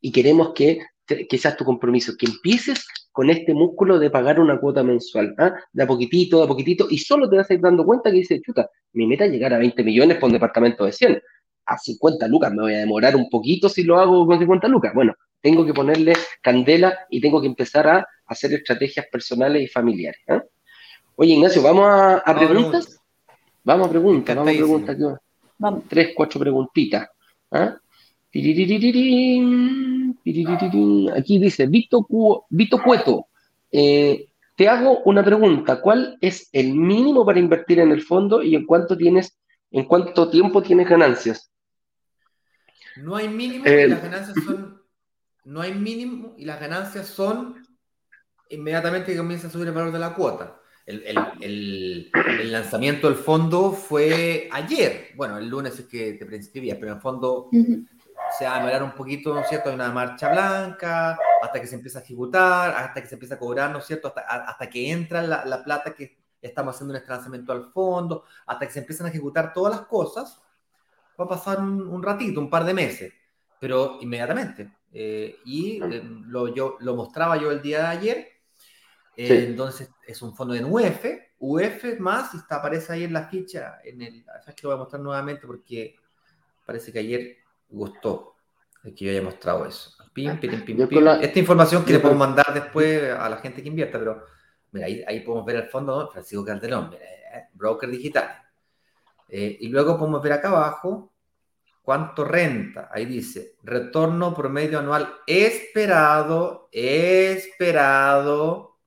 [0.00, 0.80] Y queremos que,
[1.30, 5.54] seas tu compromiso, que empieces con este músculo de pagar una cuota mensual, ¿ah?
[5.72, 8.18] de a poquitito, de a poquitito, y solo te vas a ir dando cuenta que
[8.18, 11.22] dices, chuta, mi meta es llegar a 20 millones por un departamento de 100.
[11.66, 14.92] A 50 lucas me voy a demorar un poquito si lo hago con 50 lucas.
[14.94, 15.14] Bueno,
[15.44, 20.22] tengo que ponerle candela y tengo que empezar a hacer estrategias personales y familiares.
[20.26, 20.42] ¿ah?
[21.16, 22.98] Oye, Ignacio, ¿vamos a, preguntas?
[23.62, 24.96] Vamos a preguntas, vamos a preguntas.
[25.58, 25.82] Vamos.
[25.86, 27.10] Tres, cuatro preguntitas.
[27.50, 27.76] ¿ah?
[28.30, 28.54] Aquí
[31.38, 32.08] dice, Vito,
[32.48, 33.26] Vito Cueto,
[33.70, 35.78] eh, te hago una pregunta.
[35.78, 39.38] ¿Cuál es el mínimo para invertir en el fondo y en cuánto tienes,
[39.70, 41.50] en cuánto tiempo tienes ganancias?
[42.96, 44.83] No hay mínimo eh, las ganancias son.
[45.44, 47.62] No hay mínimo y las ganancias son
[48.48, 50.60] inmediatamente que comienza a subir el valor de la cuota.
[50.86, 52.10] El,
[52.50, 55.08] lanzamiento del fondo fue ayer.
[55.16, 57.48] Bueno, el lunes es que te prescribías, pero en el fondo
[58.38, 59.70] se va a demorar un poquito, ¿no es cierto?
[59.70, 63.38] Hay una marcha blanca, hasta que se empieza a ejecutar, hasta que se empieza a
[63.38, 64.08] cobrar, ¿no es cierto?
[64.08, 68.24] Hasta, hasta que entra la, la, plata que estamos haciendo en este lanzamiento al fondo,
[68.46, 70.42] hasta que se empiezan a ejecutar todas las cosas,
[71.18, 73.12] va a pasar un, ratito, un par de meses,
[73.60, 74.70] pero inmediatamente.
[74.96, 78.28] Eh, y eh, lo, yo, lo mostraba yo el día de ayer,
[79.16, 81.04] eh, entonces es un fondo en UF,
[81.40, 84.76] UF más, y está, aparece ahí en la ficha, en el, ¿sabes que lo voy
[84.76, 85.48] a mostrar nuevamente?
[85.48, 85.96] Porque
[86.64, 87.38] parece que ayer
[87.68, 88.36] gustó
[88.82, 89.90] que yo haya mostrado eso.
[91.20, 94.24] Esta información que le puedo mandar después a la gente que invierta, pero
[94.70, 98.28] mira, ahí, ahí podemos ver el fondo, Francisco Calderón, eh, broker digital.
[99.28, 101.13] Eh, y luego podemos ver acá abajo
[101.84, 102.88] cuánto renta.
[102.90, 108.78] Ahí dice, retorno promedio anual esperado, esperado,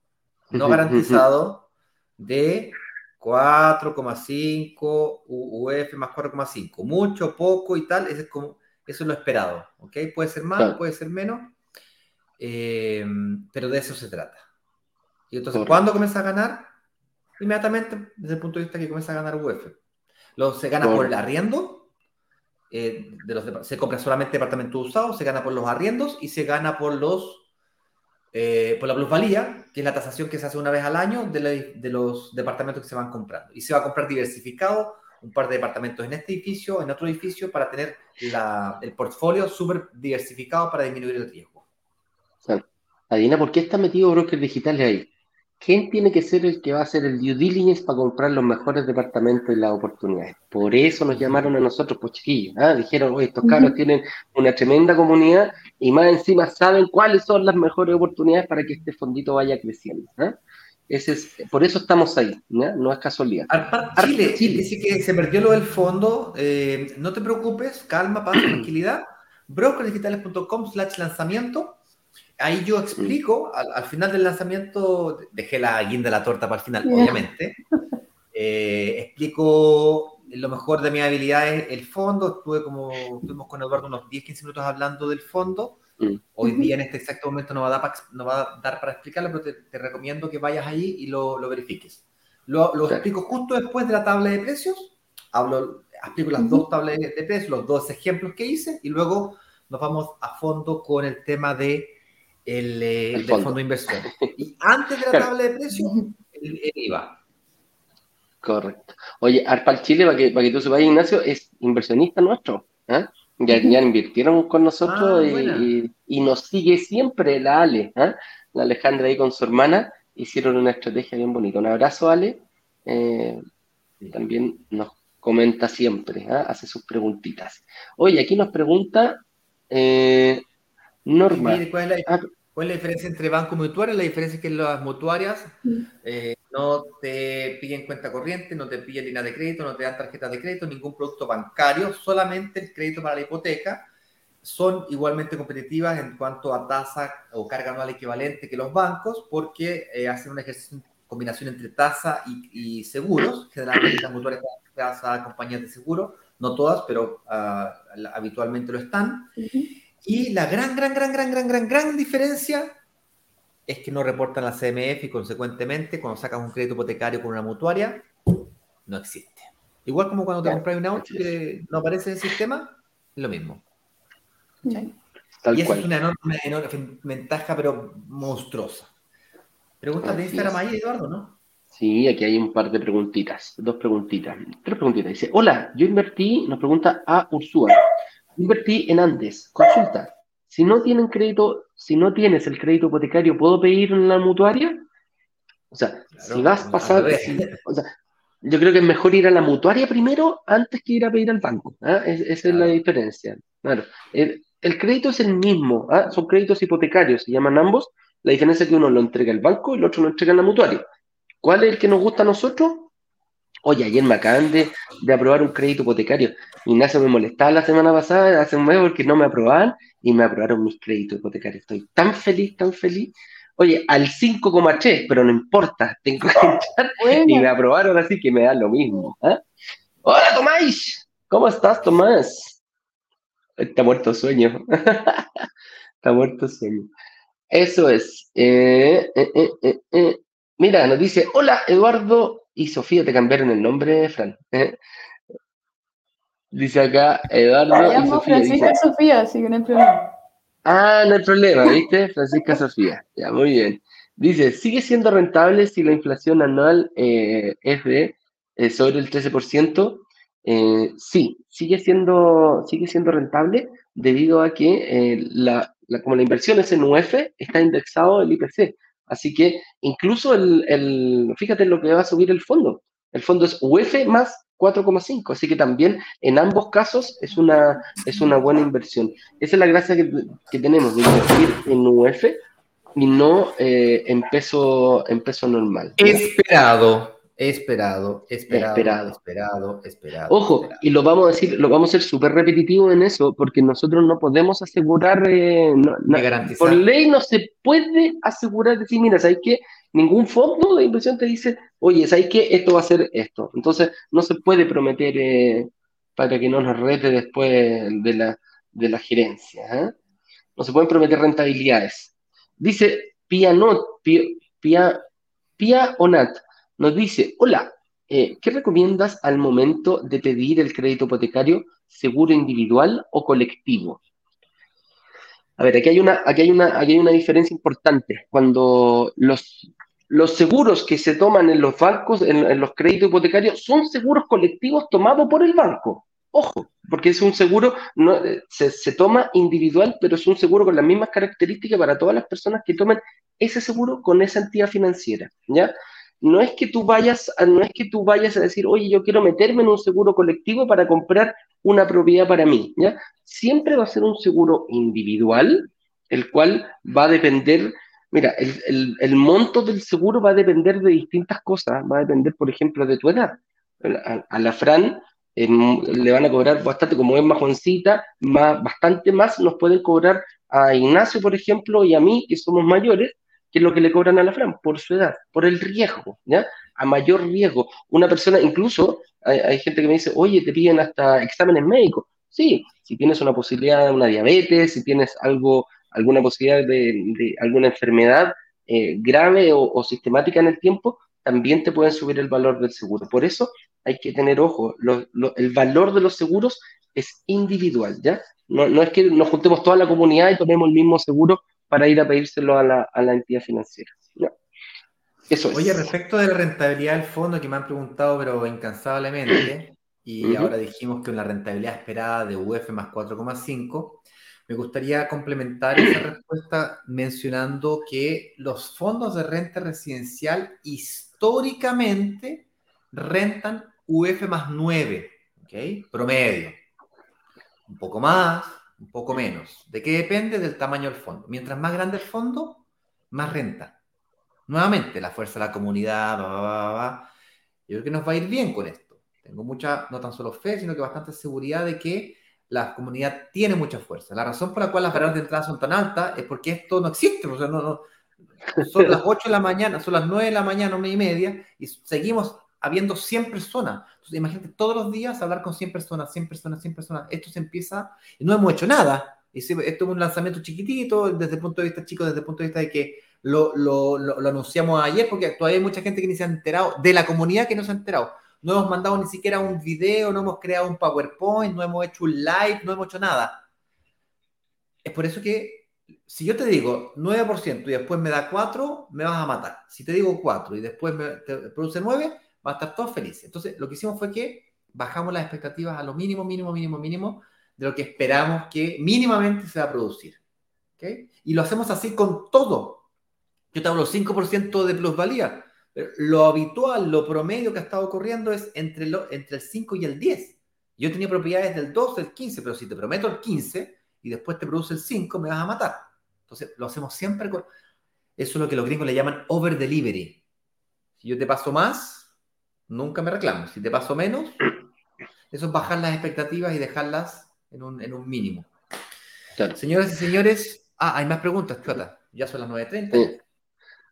[0.50, 1.70] no garantizado,
[2.18, 2.72] de
[3.20, 6.84] 4,5 UF más 4,5.
[6.84, 9.98] Mucho, poco y tal, es como eso es lo esperado, ¿ok?
[10.16, 11.42] Puede ser más, puede ser menos,
[12.40, 13.06] eh,
[13.52, 14.38] pero de eso se trata.
[15.30, 16.68] Y entonces, ¿cuándo comienza a ganar?
[17.42, 19.68] Inmediatamente, desde el punto de vista que comienza a ganar UF.
[20.38, 21.77] Lo, se gana por el arriendo,
[22.72, 26.44] eh, de los, se compra solamente departamentos usados, se gana por los arriendos y se
[26.44, 27.48] gana por los
[28.34, 31.24] eh, por la plusvalía, que es la tasación que se hace una vez al año
[31.24, 33.52] de, los departamentos que se van comprando.
[33.54, 37.08] Y se va a comprar diversificado un par de departamentos en este edificio, en otro
[37.08, 37.96] edificio, para tener
[38.82, 41.66] el portfolio súper diversificado para disminuir el riesgo.
[43.10, 45.10] Adina, ¿por qué está metido brokers digitales ahí?
[45.60, 48.44] ¿Quién tiene que ser el que va a hacer el due diligence para comprar los
[48.44, 50.36] mejores departamentos y las oportunidades?
[50.50, 52.56] Por eso nos llamaron a nosotros, pues chiquillos.
[52.58, 52.76] ¿ah?
[52.76, 54.04] Dijeron, oye, estos cabros tienen
[54.36, 58.94] una tremenda comunidad y más encima saben cuáles son las mejores oportunidades para que este
[58.94, 60.10] fondito vaya creciendo.
[60.18, 60.36] ¿ah?
[60.88, 63.48] Ese es, por eso estamos ahí, no es casualidad.
[64.02, 66.34] Chile, Chile, dice que se perdió lo del fondo.
[66.38, 69.04] Eh, no te preocupes, calma, paz, tranquilidad.
[69.48, 71.77] Brokersdigitales.com slash lanzamiento.
[72.40, 76.66] Ahí yo explico, al, final del lanzamiento, dejé la guinda de la torta para el
[76.66, 77.56] final, obviamente.
[78.40, 82.38] Eh, explico lo mejor de mis habilidades, el fondo.
[82.38, 85.80] Estuve como, estuvimos con Eduardo unos 10-15 minutos hablando del fondo.
[85.98, 86.16] Mm.
[86.36, 88.80] Hoy día, en este exacto momento, no va a dar para, no va a dar
[88.80, 92.06] para explicarlo, pero te, recomiendo que vayas ahí y lo, lo verifiques.
[92.46, 95.00] Lo, lo explico justo después de la tabla de precios.
[95.32, 99.36] Hablo, explico las dos tablas de precios, los dos ejemplos que hice, y luego
[99.70, 101.97] nos vamos a fondo con el tema de
[102.48, 103.54] el, eh, fondo.
[103.54, 104.02] de inversión.
[104.38, 105.92] Y antes de la tabla de precios,
[106.32, 107.24] el, IVA.
[108.40, 108.96] Correcto.
[109.20, 112.66] Oye, Arpal Chile, para que, para que tú sepas, Ignacio, es inversionista nuestro.
[112.88, 113.06] ¿eh?
[113.40, 115.58] Ya, ya, invirtieron con nosotros ah,
[116.08, 118.16] y, nos sigue siempre la Ale, ¿eh?
[118.54, 121.60] la Alejandra ahí con su hermana, hicieron una estrategia bien bonita.
[121.60, 122.40] Un abrazo, Ale.
[122.86, 123.40] Eh,
[124.12, 126.44] también nos comenta siempre, ¿eh?
[126.48, 127.66] hace sus preguntitas.
[127.98, 129.20] Oye, aquí nos pregunta
[129.70, 130.42] eh,
[131.04, 131.60] Norma.
[132.08, 132.20] Ah,
[132.58, 133.94] ¿Cuál es, la, diferencia entre banco y mutuaria?
[133.94, 135.82] La diferencia es que las mutuarias mm.
[136.04, 139.96] eh, no te piden cuenta corriente, no te piden línea de crédito, no te dan
[139.96, 143.88] tarjeta de crédito, ningún producto bancario, solamente el crédito para la hipoteca.
[144.42, 149.92] Son igualmente competitivas en cuanto a tasa o carga anual equivalente que los bancos porque
[150.10, 153.50] hacen un ejercicio combinación entre tasa y, seguros.
[153.54, 154.44] Generalmente las mutuarias
[154.76, 157.84] a compañías de seguro, no todas, pero ah,
[158.16, 159.30] habitualmente lo están.
[160.10, 162.72] Y la gran, gran, gran, gran, gran, gran, gran diferencia
[163.68, 167.42] es que no reportan la CMF y consecuentemente cuando sacas un crédito hipotecario con una
[167.42, 168.02] mutuaria,
[168.86, 169.42] no existe.
[169.84, 172.78] Igual como cuando te compras un auto que no aparece en el sistema,
[173.14, 173.62] es lo mismo.
[174.64, 178.88] y eso es una enorme, enorme, ventaja, pero monstruosa.
[179.78, 181.38] Preguntas de Instagram ahí, Eduardo, ¿no?
[181.66, 185.10] Sí, aquí hay un par de preguntitas, dos preguntitas, tres preguntitas.
[185.10, 187.74] Dice, hola, yo invertí, nos pregunta a Ursúa,
[188.38, 190.14] invertí en Andes, consulta,
[190.48, 194.78] si no tienen crédito, si no tienes el crédito hipotecario, ¿puedo pedir en la mutuaria?
[195.70, 197.06] O sea, si vas a pasar,
[197.66, 197.84] o sea,
[198.42, 201.30] yo creo que es mejor ir a la mutuaria primero antes que ir a pedir
[201.30, 201.76] al banco.
[201.82, 202.04] ¿ah?
[202.06, 203.38] esa es la diferencia.
[203.62, 203.84] Claro,
[204.14, 204.44] el,
[204.80, 206.10] crédito es el mismo, ¿ah?
[206.12, 207.90] son créditos hipotecarios, se llaman ambos.
[208.24, 210.38] La diferencia es que uno lo entrega el banco y el otro lo entrega en
[210.38, 210.86] la mutuaria.
[211.40, 212.72] ¿Cuál es el que nos gusta a nosotros?
[213.70, 214.72] Oye, ayer me acaban de,
[215.14, 216.34] aprobar un crédito hipotecario.
[216.66, 220.24] Ignacio me molestaba la semana pasada, hace un mes, porque no me aprobaban y me
[220.24, 221.64] aprobaron mis créditos hipotecarios.
[221.64, 223.14] Estoy tan feliz, tan feliz.
[223.58, 226.92] Oye, al 5,3, pero no importa, tengo que entrar
[227.28, 229.18] y me aprobaron así que me da lo mismo.
[229.22, 229.38] ¿eh?
[230.02, 231.10] Hola, Tomás.
[231.28, 232.64] ¿Cómo estás, Tomás?
[233.58, 234.64] Está muerto sueño.
[235.96, 236.84] Está muerto sueño.
[237.50, 238.32] Eso es.
[238.34, 240.18] Eh, eh, eh
[240.60, 244.36] Mira, nos dice, hola Eduardo y Sofía, te cambiaron el nombre, Fran.
[244.52, 244.76] ¿eh?
[246.50, 247.94] Dice acá Eduardo.
[247.94, 250.12] y Sofía, Francisca Sofía, así que no hay problema.
[250.64, 252.10] Ah, no hay problema, ¿viste?
[252.10, 253.06] Francisca Sofía.
[253.16, 253.82] Ya, muy bien.
[254.16, 258.16] Dice, ¿sigue siendo rentable si la inflación anual eh, es de
[258.56, 260.00] eh, sobre el 13%?
[260.98, 266.84] sí, sigue siendo, sigue siendo rentable debido a que la, como la inversión es en
[266.84, 268.74] UF, está indexado el IPC.
[269.08, 272.84] Así que incluso el, fíjate en lo que va a subir el fondo.
[273.12, 278.22] El fondo es UF más 4,5, así que también en ambos casos es una, es
[278.22, 279.12] una buena inversión.
[279.40, 282.24] Esa es la gracia que, tenemos de invertir en UF
[282.96, 285.94] y no eh, en, peso, en peso normal.
[285.98, 287.17] Esperado.
[287.40, 290.28] Esperado, esperado, esperado, esperado, esperado.
[290.32, 293.62] Ojo, y lo vamos a decir, lo vamos a ser súper repetitivo en eso, porque
[293.62, 295.72] nosotros no podemos asegurar, eh,
[296.58, 299.60] por ley no se puede asegurar, decir, mira, ¿sabes qué?
[299.94, 302.48] Ningún fondo de inversión te dice, oye, ¿sabes qué?
[302.56, 303.52] Esto va a ser esto.
[303.54, 305.70] Entonces, no se puede prometer eh,
[306.16, 308.40] para que no nos rete después de la,
[308.72, 309.62] de la gerencia.
[309.74, 309.92] ¿eh?
[310.56, 312.16] No se pueden prometer rentabilidades.
[312.56, 314.22] Dice Pianot, Pia,
[314.60, 315.00] Pia,
[315.56, 316.36] Pia Onat
[316.78, 317.72] nos dice, hola,
[318.10, 324.02] eh, ¿qué recomiendas al momento de pedir el crédito hipotecario, seguro individual o colectivo?
[325.58, 328.28] A ver, aquí hay una, aquí hay una, aquí hay una diferencia importante.
[328.30, 329.72] Cuando los,
[330.08, 334.86] los seguros que se toman en los bancos, en, los créditos hipotecarios, son seguros colectivos
[334.90, 336.06] tomados por el banco.
[336.30, 340.66] Ojo, porque es un seguro, no, eh, se, se, toma individual, pero es un seguro
[340.66, 343.00] con las mismas características para todas las personas que tomen
[343.40, 345.30] ese seguro con esa entidad financiera.
[345.48, 345.74] ¿ya?
[346.20, 349.04] No es que tú vayas a, no es que tú vayas a decir, oye, yo
[349.04, 352.74] quiero meterme en un seguro colectivo para comprar una propiedad para mí.
[353.24, 355.70] Siempre va a ser un seguro individual,
[356.10, 357.74] el cual va a depender,
[358.12, 362.50] mira, el, monto del seguro va a depender de distintas cosas, va a depender, por
[362.50, 363.34] ejemplo, de tu edad.
[364.30, 365.00] A, la Fran
[365.36, 370.24] le van a cobrar bastante, como es más jovencita, más, bastante más nos pueden cobrar
[370.50, 373.12] a Ignacio, por ejemplo, y a mí, que somos mayores,
[373.52, 374.58] ¿Qué es lo que le cobran a la FRAN?
[374.62, 376.46] Por su edad, por el riesgo, ¿ya?
[376.76, 377.70] A mayor riesgo.
[377.90, 382.06] Una persona, incluso, hay, gente que me dice, oye, te piden hasta exámenes médicos.
[382.30, 387.68] Sí, si tienes una posibilidad de una diabetes, si tienes algo, alguna posibilidad de, alguna
[387.68, 388.34] enfermedad
[388.68, 393.08] eh, grave o, sistemática en el tiempo, también te pueden subir el valor del seguro.
[393.10, 393.50] Por eso
[393.84, 394.76] hay que tener ojo,
[395.36, 396.60] el valor de los seguros
[396.94, 398.22] es individual, ¿ya?
[398.50, 401.88] No, no es que nos juntemos toda la comunidad y tomemos el mismo seguro para
[401.88, 403.92] ir a pedírselo a la, entidad financiera.
[405.30, 405.58] Eso es.
[405.58, 410.56] Oye, respecto de la rentabilidad del fondo que me han preguntado, pero incansablemente, y ahora
[410.56, 414.00] dijimos que una rentabilidad esperada de UF más 4,5,
[414.48, 422.48] me gustaría complementar esa respuesta mencionando que los fondos de renta residencial históricamente
[422.94, 425.12] rentan UF más 9,
[425.44, 425.90] ¿ok?
[425.92, 426.52] Promedio.
[427.68, 428.46] Un poco más,
[428.80, 429.66] un poco menos.
[429.68, 430.40] ¿De qué depende?
[430.40, 431.28] Del tamaño del fondo.
[431.28, 432.68] Mientras más grande el fondo,
[433.12, 433.82] más renta.
[434.48, 436.20] Nuevamente, la fuerza de la comunidad,
[437.68, 439.02] yo creo que nos va a ir bien con esto.
[439.22, 442.18] Tengo mucha, no tan solo fe, sino que bastante seguridad de que
[442.50, 444.16] la comunidad tiene mucha fuerza.
[444.16, 446.80] La razón por la cual las barreras de entrada son tan altas es porque esto
[446.80, 447.28] no existe.
[447.28, 447.82] O sea, no,
[448.72, 451.46] son las 8 de la mañana, son las 9 de la mañana, 1 y media,
[451.60, 453.84] y seguimos habiendo 100 personas.
[453.96, 457.08] Entonces, imagínate todos los días hablar con 100 personas, 100 personas, 100 personas.
[457.10, 459.18] Esto se empieza y no hemos hecho nada.
[459.34, 462.50] Esto es un lanzamiento chiquitito desde el punto de vista chico, desde el punto de
[462.50, 466.16] vista de que lo, lo, lo, anunciamos ayer, porque todavía hay mucha gente que ni
[466.16, 468.12] se ha enterado, de la comunidad que no se ha enterado.
[468.42, 472.06] No hemos mandado ni siquiera un video, no hemos creado un PowerPoint, no hemos hecho
[472.06, 473.44] un live, no hemos hecho nada.
[474.84, 475.68] Es por eso que
[476.06, 479.60] si yo te digo 9% y después me da 4, me vas a matar.
[479.70, 481.18] Si te digo 4 y después me
[481.54, 482.18] produce 9,
[482.48, 483.24] va a estar todo feliz.
[483.26, 487.22] Entonces, lo que hicimos fue que bajamos las expectativas a lo mínimo, mínimo, mínimo, mínimo
[487.58, 490.16] de lo que esperamos que mínimamente se va a producir.
[490.76, 491.10] ¿Okay?
[491.24, 492.92] Y lo hacemos así con todo.
[493.54, 495.44] Yo te hablo 5% de plusvalía.
[495.98, 499.86] Lo habitual, lo promedio que ha estado ocurriendo es entre, lo, entre el 5 y
[499.86, 500.38] el 10.
[500.78, 504.38] Yo tenía propiedades del 2, el 15, pero si te prometo el 15 y después
[504.38, 505.76] te produce el 5, me vas a matar.
[506.22, 507.44] Entonces, lo hacemos siempre con...
[508.16, 510.24] Eso es lo que los gringos le llaman over delivery.
[510.98, 511.97] Si yo te paso más,
[512.68, 513.48] nunca me reclamo.
[513.48, 514.30] Si te paso menos,
[515.32, 518.46] eso es bajar las expectativas y dejarlas en un, en un mínimo.
[519.56, 522.00] Señoras y señores, ah, hay más preguntas, Chota.
[522.12, 523.22] Ya son las 9.30.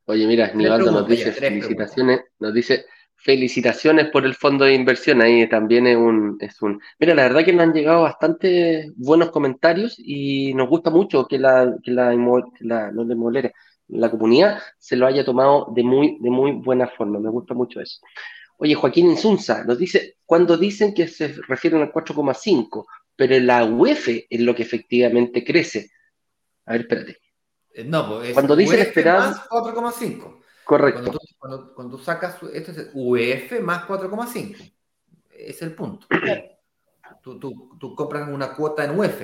[0.05, 2.85] Oye, mira, Nivaldo nos dice felicitaciones, nos dice
[3.15, 5.21] felicitaciones por el fondo de inversión.
[5.21, 6.79] Ahí también es un, es un.
[6.99, 11.39] Mira, la verdad que nos han llegado bastante buenos comentarios y nos gusta mucho que
[11.39, 12.13] la, que la,
[12.59, 12.91] la,
[13.87, 17.19] la comunidad se lo haya tomado de muy, de muy buena forma.
[17.19, 17.99] Me gusta mucho eso.
[18.57, 24.25] Oye, Joaquín Insunza nos dice, cuando dicen que se refieren al 4,5, pero la UEF
[24.29, 25.91] es lo que efectivamente crece.
[26.65, 27.17] A ver, espérate.
[27.73, 29.31] Eh, no, pues cuando dice esperado.
[29.31, 30.41] Más 4,5.
[30.63, 31.17] Correcto.
[31.37, 34.73] Cuando tú, sacas, esto es UF más 4,5.
[35.29, 36.07] Es el punto.
[37.21, 39.21] Tú, tú, tú, compras una cuota en UF.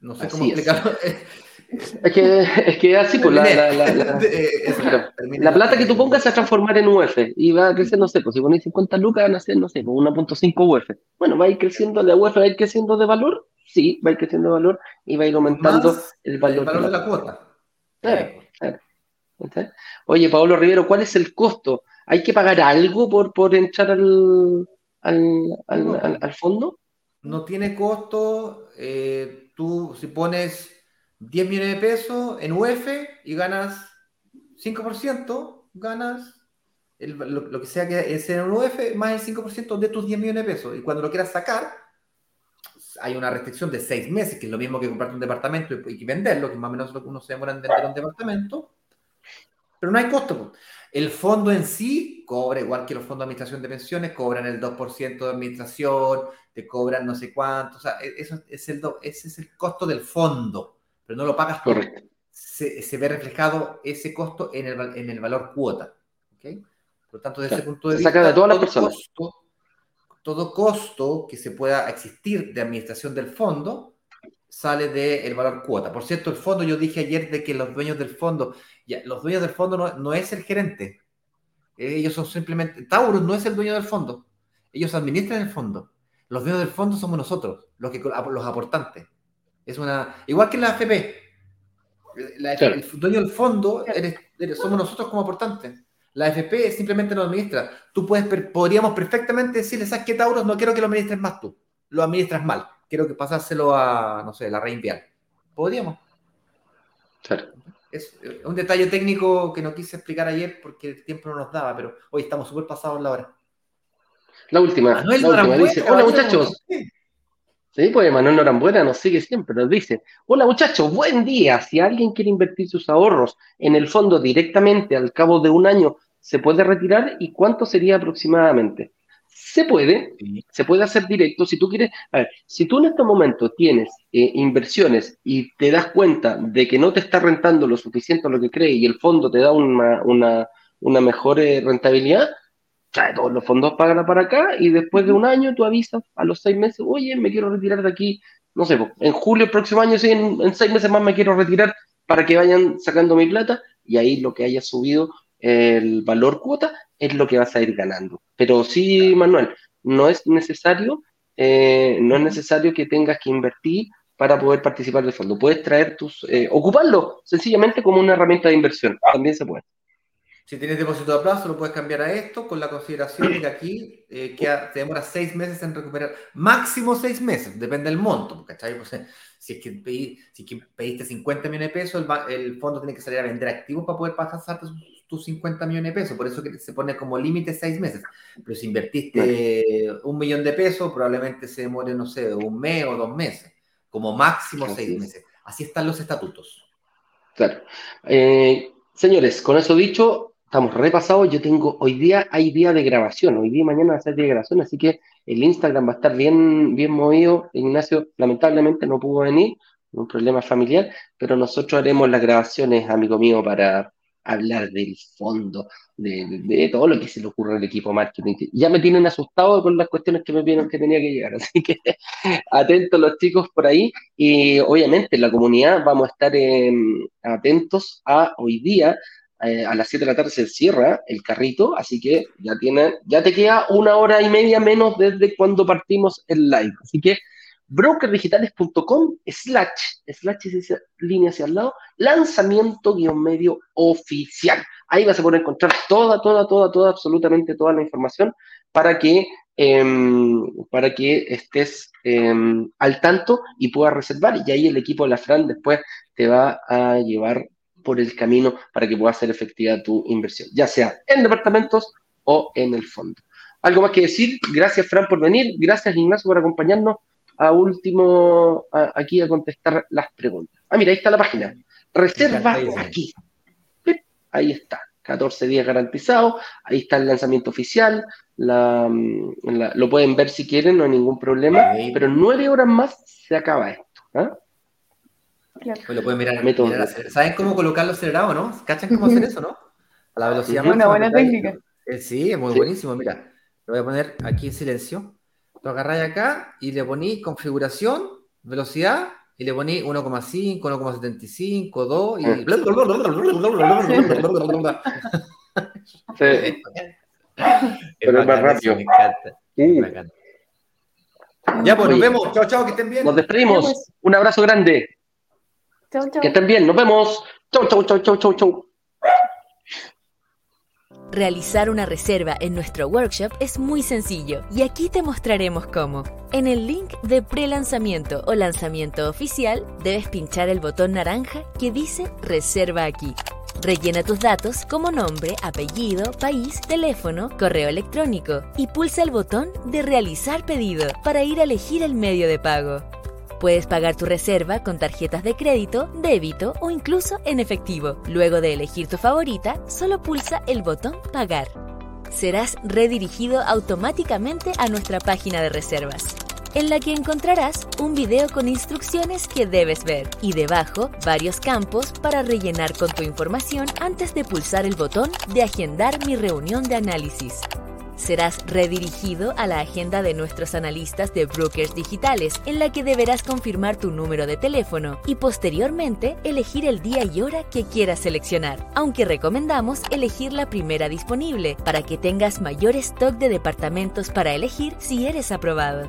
[0.00, 0.92] No sé cómo explicarlo.
[1.68, 3.92] Es que, es que así, pues la, la, la,
[5.38, 7.98] la, plata que tú pongas se va a transformar en UF y va a crecer,
[7.98, 10.96] no sé, pues si pones 50 lucas van a ser, no sé, 1.5 pues UF.
[11.18, 14.10] Bueno, va a ir creciendo, la UF va a ir creciendo de valor sí, va
[14.10, 17.40] a ir creciendo el valor y va a ir aumentando el valor, de la cuota.
[18.00, 18.78] Claro, claro.
[20.06, 21.84] Oye, Pablo Rivero, ¿cuál es el costo?
[22.06, 24.66] ¿Hay que pagar algo por, por entrar al,
[25.00, 26.80] al, fondo?
[27.22, 28.70] No tiene costo.
[28.76, 30.77] Eh, tú, si pones
[31.20, 32.86] 10 millones de pesos en UF
[33.24, 33.90] y ganas
[34.62, 36.34] 5%, ganas
[36.98, 40.52] lo, que sea que es en UF más el 5% de tus 10 millones de
[40.52, 40.76] pesos.
[40.76, 41.72] Y cuando lo quieras sacar,
[43.00, 46.04] hay una restricción de seis meses, que es lo mismo que comprarte un departamento y,
[46.04, 48.74] venderlo, que más o menos lo que uno se demora en vender un departamento,
[49.78, 50.52] pero no hay costo.
[50.90, 54.60] El fondo en sí cobra, igual que los fondos de administración de pensiones, cobran el
[54.60, 56.20] 2% de administración,
[56.52, 59.86] te cobran no sé cuánto, o sea, e, eso es el ese es el costo
[59.86, 60.77] del fondo,
[61.08, 61.62] pero no lo pagas
[62.30, 65.94] Se, se, ve reflejado ese costo en el, en el valor cuota.
[66.36, 66.56] ¿okay?
[67.10, 68.94] Por lo tanto, desde ese punto de vista, de todas las personas
[70.28, 73.94] todo costo que se pueda existir de administración del fondo
[74.46, 75.90] sale del valor cuota.
[75.90, 78.54] Por cierto, el fondo, yo dije ayer de que los dueños del fondo,
[78.86, 81.00] ya, los dueños del fondo no, es el gerente.
[81.78, 84.26] Ellos son simplemente, Taurus no es el dueño del fondo.
[84.70, 85.92] Ellos administran el fondo.
[86.28, 89.06] Los dueños del fondo somos nosotros, los, que, los aportantes.
[89.68, 91.14] Es una, igual que la AFP.
[92.16, 93.84] El dueño del fondo
[94.56, 95.84] somos nosotros como aportantes.
[96.14, 97.70] La FP simplemente no administra.
[97.92, 100.46] Tú puedes, podríamos perfectamente decirle, ¿sabes qué, Tauros?
[100.46, 101.54] No quiero que lo administres más tú.
[101.90, 102.66] Lo administras mal.
[102.88, 105.04] Quiero que pasárselo a, no sé, la reinvial.
[105.54, 105.98] Podríamos.
[107.22, 107.48] Claro.
[107.92, 111.76] Es un detalle técnico que no quise explicar ayer porque el tiempo no nos daba,
[111.76, 113.36] pero hoy estamos súper pasados la hora.
[114.48, 114.94] La última.
[114.94, 116.64] Manuel la última dice, hola muchachos.
[117.78, 121.60] Sí, pues Manuel Norambuena nos sigue siempre, nos dice, hola muchachos, buen día.
[121.60, 125.96] Si alguien quiere invertir sus ahorros en el fondo directamente al cabo de un año
[126.18, 128.94] se puede retirar y cuánto sería aproximadamente.
[129.28, 130.16] Se puede,
[130.50, 131.46] se puede hacer directo.
[131.46, 135.70] Si tú quieres, a ver, si tú en este momento tienes eh, inversiones y te
[135.70, 138.98] das cuenta de que no te está rentando lo suficiente lo que crees y el
[138.98, 140.48] fondo te da una, una,
[140.80, 142.28] una mejor eh, rentabilidad,
[142.90, 146.24] trae todos los fondos, págala para acá y después de un año tú avisas a
[146.24, 148.20] los seis meses, oye, me quiero retirar de aquí,
[148.54, 151.74] no sé, en julio el próximo año, sí, en, seis meses más me quiero retirar
[152.06, 156.72] para que vayan sacando mi plata y ahí lo que haya subido el valor cuota
[156.98, 158.20] es lo que vas a ir ganando.
[158.34, 159.50] Pero sí, Manuel,
[159.82, 161.02] no es necesario,
[161.36, 163.86] eh, no es necesario que tengas que invertir
[164.16, 165.38] para poder participar del fondo.
[165.38, 168.98] Puedes traer tus, eh, ocuparlo sencillamente como una herramienta de inversión.
[169.12, 169.62] También se puede.
[170.48, 173.46] Si tienes depósito de plazo, lo puedes cambiar a esto con la consideración de que
[173.46, 174.34] aquí eh,
[174.72, 178.74] te demora seis meses en recuperar, máximo seis meses, depende del monto, ¿cachai?
[178.74, 178.88] Pues,
[179.38, 179.82] si, es que
[180.32, 183.98] si pediste 50 millones de pesos, el, fondo tiene que salir a vender activos para
[183.98, 184.58] poder pasar
[185.06, 188.02] tus 50 millones de pesos, por eso que se pone como límite seis meses.
[188.42, 192.96] Pero si invertiste un millón de pesos, probablemente se demore, no sé, un mes o
[192.96, 193.52] dos meses,
[193.90, 195.24] como máximo seis meses.
[195.44, 196.64] Así están los estatutos.
[197.36, 197.60] Claro.
[198.04, 201.28] Eh, señores, con eso dicho, estamos repasados.
[201.30, 204.14] Yo tengo, hoy día hay día de grabación, hoy día y mañana va a ser
[204.14, 207.50] día de grabación, así que el Instagram va a estar bien, bien movido.
[207.52, 209.58] Ignacio, lamentablemente, no pudo venir,
[209.92, 213.92] un problema familiar, pero nosotros haremos las grabaciones, amigo mío, para
[214.24, 215.68] hablar del fondo,
[215.98, 218.34] de, todo lo que se le ocurre al equipo marketing.
[218.52, 221.62] Ya me tienen asustado con las cuestiones que me vieron que tenía que llegar, así
[221.62, 221.76] que
[222.50, 223.92] atentos los chicos por ahí.
[224.16, 226.32] Y obviamente en la comunidad vamos a estar
[227.22, 228.96] atentos a hoy día
[229.40, 232.94] eh, a las 7 de la tarde se cierra el carrito, así que ya, tiene,
[233.04, 236.72] ya te queda una hora y media menos desde cuando partimos el live.
[236.82, 237.18] Así que
[237.68, 244.64] brokerdigitales.com slash, slash es línea hacia el lado, lanzamiento guion medio oficial.
[244.88, 248.32] Ahí vas a poder encontrar toda, toda, toda, toda, absolutamente toda la información
[248.72, 254.42] para que, em, para que estés em, al tanto y puedas reservar.
[254.46, 255.80] Y ahí el equipo de la Fran después
[256.14, 257.48] te va a llevar
[257.82, 261.92] por el camino para que pueda ser efectiva tu inversión, ya sea en departamentos
[262.24, 263.20] o en el fondo.
[263.62, 264.38] ¿Algo más que decir?
[264.52, 265.54] Gracias, Fran, por venir.
[265.58, 266.96] Gracias, Ignacio, por acompañarnos
[267.38, 270.62] a último aquí a contestar las preguntas.
[270.68, 271.54] Ah, mira, ahí está la página.
[271.92, 273.12] Reserva aquí.
[274.30, 274.80] Ahí está.
[275.02, 276.34] 14 días garantizados.
[276.64, 278.04] Ahí está el lanzamiento oficial.
[278.36, 281.72] lo pueden ver si quieren, no hay ningún problema.
[281.92, 284.38] Pero en nueve horas más se acaba esto.
[285.70, 285.74] ¿Ah?
[285.86, 288.64] Pues lo pueden mirar, ¿Saben cómo colocarlo acelerado, no?
[288.64, 289.56] ¿Cachan cómo hacer eso, no?
[290.14, 291.56] A la velocidad Es una buena técnica.
[291.86, 292.94] Eh, sí, es muy buenísimo.
[292.96, 293.32] Mira,
[293.66, 295.14] lo voy a poner aquí en silencio.
[295.62, 298.08] Lo agarráis acá y le poní configuración,
[298.42, 302.24] velocidad, y le poní 1,5, 1,75, 2 y.
[306.18, 306.62] Sí.
[308.00, 308.74] Pero es más rápido.
[308.74, 309.38] Me encanta.
[309.56, 310.14] Me encanta.
[311.64, 312.32] Ya, pues nos vemos.
[312.32, 313.04] Chao, chao, que estén bien.
[313.04, 313.90] Nos despedimos.
[314.02, 314.97] Un abrazo grande.
[315.90, 317.24] Que estén bien, nos vemos.
[317.50, 318.64] Chau, chau, chau, chau, chau, chau.
[321.10, 326.04] Realizar una reserva en nuestro workshop es muy sencillo y aquí te mostraremos cómo.
[326.32, 332.12] En el link de pre-lanzamiento o lanzamiento oficial debes pinchar el botón naranja que dice
[332.20, 333.14] Reserva aquí.
[333.62, 339.80] Rellena tus datos como nombre, apellido, país, teléfono, correo electrónico y pulsa el botón de
[339.80, 342.82] Realizar pedido para ir a elegir el medio de pago.
[343.40, 347.96] Puedes pagar tu reserva con tarjetas de crédito, débito o incluso en efectivo.
[348.08, 351.48] Luego de elegir tu favorita, solo pulsa el botón Pagar.
[352.10, 356.16] Serás redirigido automáticamente a nuestra página de reservas,
[356.54, 361.92] en la que encontrarás un video con instrucciones que debes ver y debajo varios campos
[362.02, 366.74] para rellenar con tu información antes de pulsar el botón de Agendar mi reunión de
[366.74, 367.34] análisis.
[367.98, 373.22] Serás redirigido a la agenda de nuestros analistas de brokers digitales, en la que deberás
[373.22, 378.70] confirmar tu número de teléfono y posteriormente elegir el día y hora que quieras seleccionar,
[378.74, 384.74] aunque recomendamos elegir la primera disponible para que tengas mayor stock de departamentos para elegir
[384.78, 385.88] si eres aprobado.